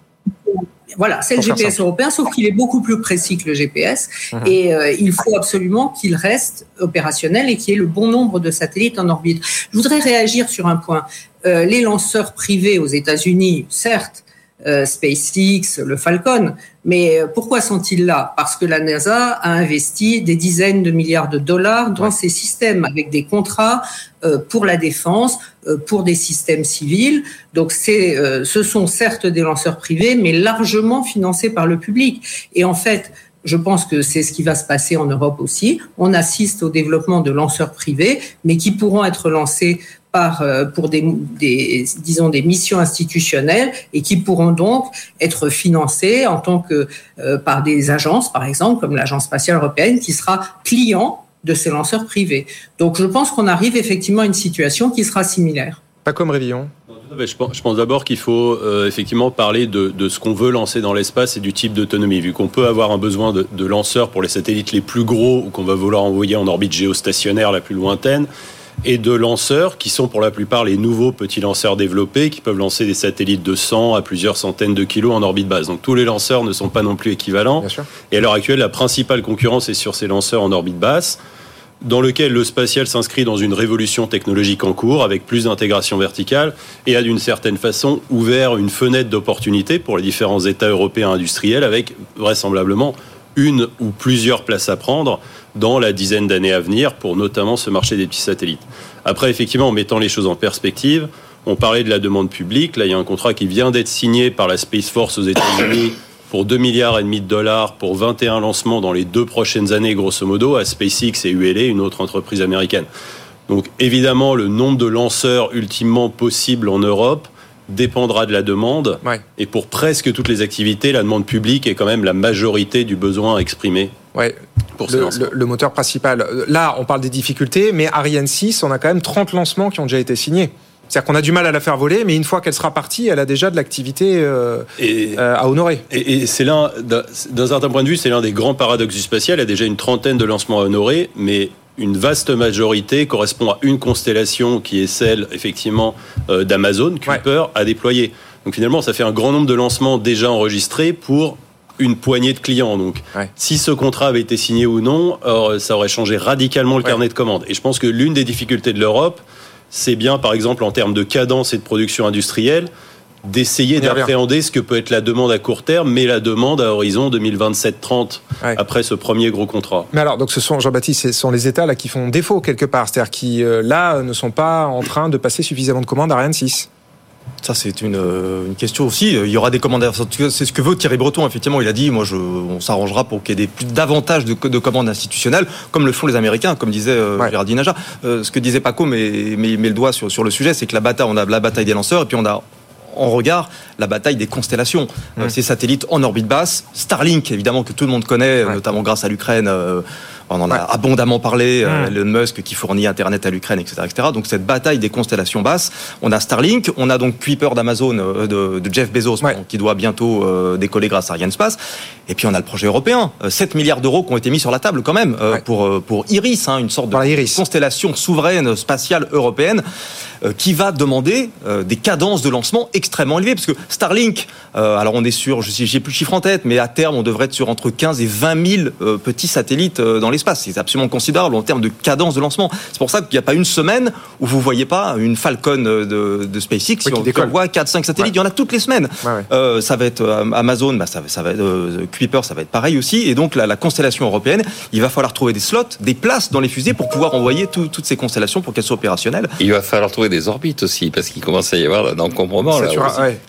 [0.96, 4.08] Voilà, c'est le GPS européen, sauf qu'il est beaucoup plus précis que le GPS.
[4.32, 4.42] Mhm.
[4.46, 8.40] Et euh, il faut absolument qu'il reste opérationnel et qu'il y ait le bon nombre
[8.40, 9.42] de satellites en orbite.
[9.72, 11.04] Je voudrais réagir sur un point.
[11.46, 14.24] Euh, les lanceurs privés aux États-Unis, certes,
[14.66, 16.54] euh, SpaceX, le Falcon.
[16.84, 18.34] Mais euh, pourquoi sont-ils là?
[18.36, 22.84] Parce que la NASA a investi des dizaines de milliards de dollars dans ces systèmes
[22.84, 23.82] avec des contrats
[24.24, 25.38] euh, pour la défense,
[25.86, 27.22] pour des systèmes civils.
[27.54, 32.48] Donc c'est, ce sont certes des lanceurs privés, mais largement financés par le public.
[32.54, 33.12] Et en fait,
[33.44, 35.80] je pense que c'est ce qui va se passer en Europe aussi.
[35.98, 39.80] On assiste au développement de lanceurs privés, mais qui pourront être lancés
[40.12, 41.04] par, euh, pour des,
[41.38, 44.86] des, disons, des missions institutionnelles et qui pourront donc
[45.20, 46.88] être financées en tant que
[47.18, 51.70] euh, par des agences, par exemple, comme l'Agence spatiale européenne, qui sera client de ces
[51.70, 52.46] lanceurs privés.
[52.78, 55.80] Donc je pense qu'on arrive effectivement à une situation qui sera similaire.
[56.04, 56.68] Pas comme Révillon.
[57.18, 60.92] Je pense, d'abord qu'il faut euh, effectivement parler de, de ce qu'on veut lancer dans
[60.92, 62.20] l'espace et du type d'autonomie.
[62.20, 65.38] Vu qu'on peut avoir un besoin de, de lanceurs pour les satellites les plus gros
[65.44, 68.26] ou qu'on va vouloir envoyer en orbite géostationnaire la plus lointaine,
[68.84, 72.56] et de lanceurs qui sont pour la plupart les nouveaux petits lanceurs développés qui peuvent
[72.56, 75.66] lancer des satellites de 100 à plusieurs centaines de kilos en orbite basse.
[75.66, 77.64] Donc tous les lanceurs ne sont pas non plus équivalents.
[78.12, 81.18] Et à l'heure actuelle, la principale concurrence est sur ces lanceurs en orbite basse.
[81.82, 86.54] dans lequel le spatial s'inscrit dans une révolution technologique en cours, avec plus d'intégration verticale,
[86.86, 91.64] et a d'une certaine façon ouvert une fenêtre d'opportunité pour les différents États européens industriels,
[91.64, 92.94] avec vraisemblablement
[93.36, 95.20] une ou plusieurs places à prendre
[95.54, 98.62] dans la dizaine d'années à venir pour notamment ce marché des petits satellites.
[99.04, 101.08] Après, effectivement, en mettant les choses en perspective,
[101.46, 102.76] on parlait de la demande publique.
[102.76, 105.22] Là, il y a un contrat qui vient d'être signé par la Space Force aux
[105.22, 105.92] États-Unis
[106.30, 109.94] pour 2 milliards et demi de dollars pour 21 lancements dans les deux prochaines années,
[109.94, 112.84] grosso modo, à SpaceX et ULA, une autre entreprise américaine.
[113.48, 117.26] Donc, évidemment, le nombre de lanceurs ultimement possibles en Europe
[117.70, 118.98] dépendra de la demande.
[119.38, 122.96] Et pour presque toutes les activités, la demande publique est quand même la majorité du
[122.96, 123.90] besoin exprimé.
[124.14, 124.34] Ouais.
[124.76, 126.26] Pour le, le, moteur principal.
[126.48, 129.80] Là, on parle des difficultés, mais Ariane 6, on a quand même 30 lancements qui
[129.80, 130.50] ont déjà été signés.
[130.90, 133.06] C'est-à-dire qu'on a du mal à la faire voler, mais une fois qu'elle sera partie,
[133.06, 135.84] elle a déjà de l'activité euh, euh, à honorer.
[135.92, 139.38] Et, c'est l'un, d'un certain point de vue, c'est l'un des grands paradoxes du spatial.
[139.38, 141.50] Il y a déjà une trentaine de lancements à honorer, mais
[141.80, 145.96] une vaste majorité correspond à une constellation qui est celle, effectivement,
[146.28, 148.12] euh, d'Amazon, Kuiper, a déployé.
[148.44, 151.38] Donc finalement, ça fait un grand nombre de lancements déjà enregistrés pour
[151.78, 152.76] une poignée de clients.
[152.76, 153.02] Donc,
[153.36, 155.18] si ce contrat avait été signé ou non,
[155.58, 157.44] ça aurait changé radicalement le carnet de commandes.
[157.48, 159.22] Et je pense que l'une des difficultés de l'Europe,
[159.70, 162.68] c'est bien, par exemple, en termes de cadence et de production industrielle,
[163.24, 166.72] d'essayer d'appréhender ce que peut être la demande à court terme, mais la demande à
[166.72, 169.86] horizon 2027-30 après ce premier gros contrat.
[169.92, 172.64] Mais alors, donc ce sont Jean-Baptiste, ce sont les États là qui font défaut quelque
[172.64, 176.12] part, c'est-à-dire qui euh, là ne sont pas en train de passer suffisamment de commandes
[176.12, 176.70] à Ariane 6.
[177.42, 179.12] Ça, c'est une, euh, une, question aussi.
[179.14, 179.90] Il y aura des commandes.
[180.10, 181.60] C'est ce que veut Thierry Breton, effectivement.
[181.60, 184.34] Il a dit moi, je, on s'arrangera pour qu'il y ait des, plus, davantage de,
[184.34, 187.74] de, commandes institutionnelles, comme le font les Américains, comme disait euh, Gérardine Aja.
[188.04, 190.66] Euh, ce que disait Paco, mais, mais, met le doigt sur, sur le sujet, c'est
[190.66, 192.42] que la bataille, on a la bataille des lanceurs, et puis on a
[192.96, 194.88] en regard la bataille des constellations.
[195.18, 199.04] Euh, ces satellites en orbite basse, Starlink, évidemment, que tout le monde connaît, notamment grâce
[199.04, 199.50] à l'Ukraine.
[200.32, 204.08] On en a abondamment parlé, euh, Elon Musk qui fournit Internet à l'Ukraine, etc., etc.
[204.14, 205.72] Donc cette bataille des constellations basses,
[206.02, 209.18] on a Starlink, on a donc Kuiper d'Amazon, euh, de, Jeff Bezos,
[209.48, 211.58] qui doit bientôt euh, décoller grâce à Arianespace.
[212.08, 214.52] Et puis on a le projet européen, 7 milliards d'euros qui ont été mis sur
[214.52, 219.62] la table quand même pour, pour Iris, hein, une sorte de constellation souveraine spatiale européenne
[220.36, 221.30] qui va demander
[221.64, 223.36] des cadences de lancement extrêmement élevées.
[223.36, 226.58] Parce que Starlink, alors on est sur, je j'ai plus le chiffre en tête, mais
[226.58, 230.18] à terme on devrait être sur entre 15 et 20 000 petits satellites dans les
[230.34, 232.50] c'est absolument considérable en termes de cadence de lancement.
[232.72, 235.58] C'est pour ça qu'il n'y a pas une semaine où vous voyez pas une Falcon
[235.58, 235.84] de,
[236.24, 236.78] de SpaceX.
[236.86, 238.88] Oui, on, voit 4-5 satellites, il y en a toutes les semaines.
[239.32, 242.42] Euh, ça va être euh, Amazon, bah, ça, ça va être euh, Kuiper, ça va
[242.42, 243.08] être pareil aussi.
[243.08, 244.42] Et donc la, la, constellation européenne,
[244.72, 247.84] il va falloir trouver des slots, des places dans les fusées pour pouvoir envoyer toutes
[247.84, 249.28] ces constellations pour qu'elles soient opérationnelles.
[249.40, 252.60] Il va falloir trouver des orbites aussi parce qu'il commence à y avoir un encombrement.
[252.60, 252.68] Là,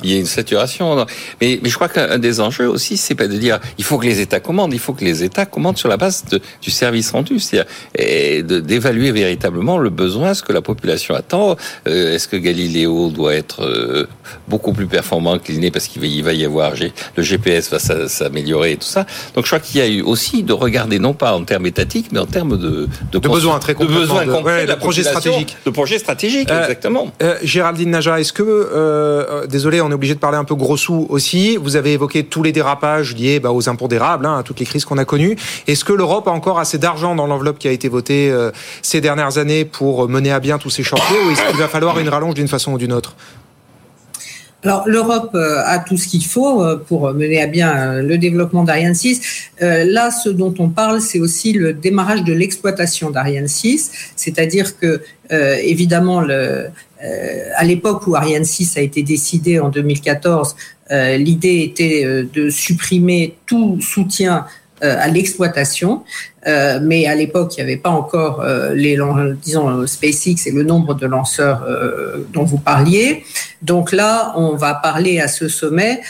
[0.04, 1.06] Il y a une saturation.
[1.42, 4.06] Mais, mais je crois qu'un des enjeux aussi, c'est pas de dire il faut que
[4.06, 7.12] les États commandent, il faut que les États commandent sur la base de, du service
[7.12, 11.56] rendu, c'est-à-dire d'évaluer véritablement le besoin, ce que la population attend.
[11.88, 14.08] Euh, est-ce que Galiléo doit être euh,
[14.48, 16.72] beaucoup plus performant qu'il n'est parce qu'il va y avoir
[17.18, 19.06] le GPS va s'améliorer et tout ça.
[19.36, 22.08] Donc je crois qu'il y a eu aussi de regarder non pas en termes étatiques,
[22.12, 26.00] mais en termes de de, besoins très de besoins concrets, de projet stratégique, de projet
[26.00, 27.12] stratégique, euh, exactement.
[27.44, 31.58] Géraldine Naja, est-ce que désolé, on est obligé de parler un peu gros sous aussi.
[31.58, 34.86] Vous avez évoqué tous les dérapages liés bah, aux impondérables, hein, à toutes les crises
[34.86, 35.38] qu'on a connues.
[35.68, 38.52] Est-ce que l'Europe a encore assez d'argent dans l'enveloppe qui a été votée euh,
[38.82, 42.00] ces dernières années pour mener à bien tous ces chantiers ou est-ce qu'il va falloir
[42.00, 43.16] une rallonge d'une façon ou d'une autre?
[44.64, 48.64] Alors l'Europe euh, a tout ce qu'il faut euh, pour mener à bien le développement
[48.64, 49.50] d'Ariane 6.
[49.60, 55.02] Là, ce dont on parle, c'est aussi le démarrage de l'exploitation d'Ariane 6, c'est-à-dire que
[55.30, 60.56] évidemment, à l'époque où Ariane 6 a été décidé en 2014,
[60.90, 64.46] l'idée était de supprimer tout soutien
[64.82, 66.04] à l'exploitation.
[66.48, 68.98] Euh, mais à l'époque, il n'y avait pas encore euh, les,
[69.42, 73.24] disons, SpaceX et le nombre de lanceurs euh, dont vous parliez.
[73.62, 76.02] Donc là, on va parler à ce sommet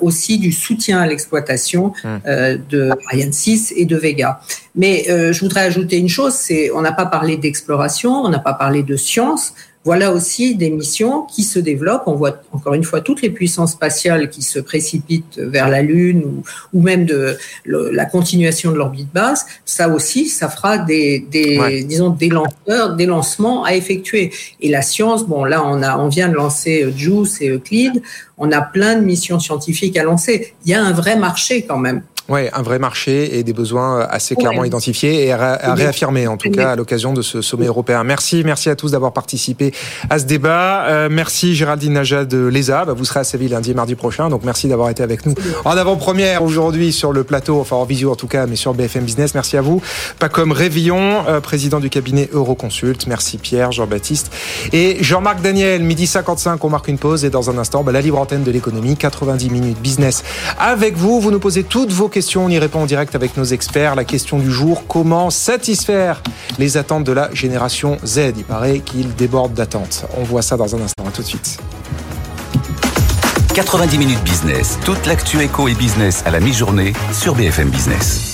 [0.00, 2.20] aussi du soutien à l'exploitation hum.
[2.68, 4.40] de Ariane 6 et de Vega.
[4.74, 8.54] Mais je voudrais ajouter une chose, c'est on n'a pas parlé d'exploration, on n'a pas
[8.54, 12.04] parlé de science, voilà aussi des missions qui se développent.
[12.06, 16.42] On voit encore une fois toutes les puissances spatiales qui se précipitent vers la Lune
[16.72, 19.46] ou, même de la continuation de l'orbite basse.
[19.66, 21.26] Ça aussi, ça fera des,
[21.86, 24.32] disons des lanceurs, des lancements à effectuer.
[24.60, 28.02] Et la science, bon là on a, on vient de lancer JUICE et Euclide.
[28.38, 30.54] On a plein de missions scientifiques à lancer.
[30.64, 32.02] Il y a un vrai marché quand même.
[32.28, 34.68] Ouais, un vrai marché et des besoins assez clairement Ouais.
[34.68, 38.02] identifiés et à, à réaffirmer en tout cas à l'occasion de ce sommet européen.
[38.02, 39.72] Merci, merci à tous d'avoir participé
[40.08, 40.86] à ce débat.
[40.86, 42.86] Euh, merci Géraldine Naja de l'ESA.
[42.86, 45.34] Bah, vous serez à Séville lundi et mardi prochain, donc merci d'avoir été avec nous
[45.66, 49.04] en avant-première aujourd'hui sur le plateau, enfin en visio en tout cas, mais sur BFM
[49.04, 49.34] Business.
[49.34, 49.82] Merci à vous.
[50.18, 53.06] Pacom Révillon, euh, président du cabinet Euroconsult.
[53.06, 54.32] Merci Pierre, Jean-Baptiste
[54.72, 55.82] et Jean-Marc Daniel.
[55.82, 58.50] Midi 55, on marque une pause et dans un instant, bah, la libre antenne de
[58.50, 60.22] l'économie, 90 minutes business
[60.58, 61.20] avec vous.
[61.20, 63.94] Vous nous posez toutes vos on y répond en direct avec nos experts.
[63.94, 66.22] La question du jour, comment satisfaire
[66.58, 68.34] les attentes de la génération Z?
[68.36, 70.06] Il paraît qu'il déborde d'attentes.
[70.16, 71.04] On voit ça dans un instant.
[71.06, 71.58] À tout de suite.
[73.54, 78.33] 90 minutes business, toute l'actu éco et business à la mi-journée sur BFM Business.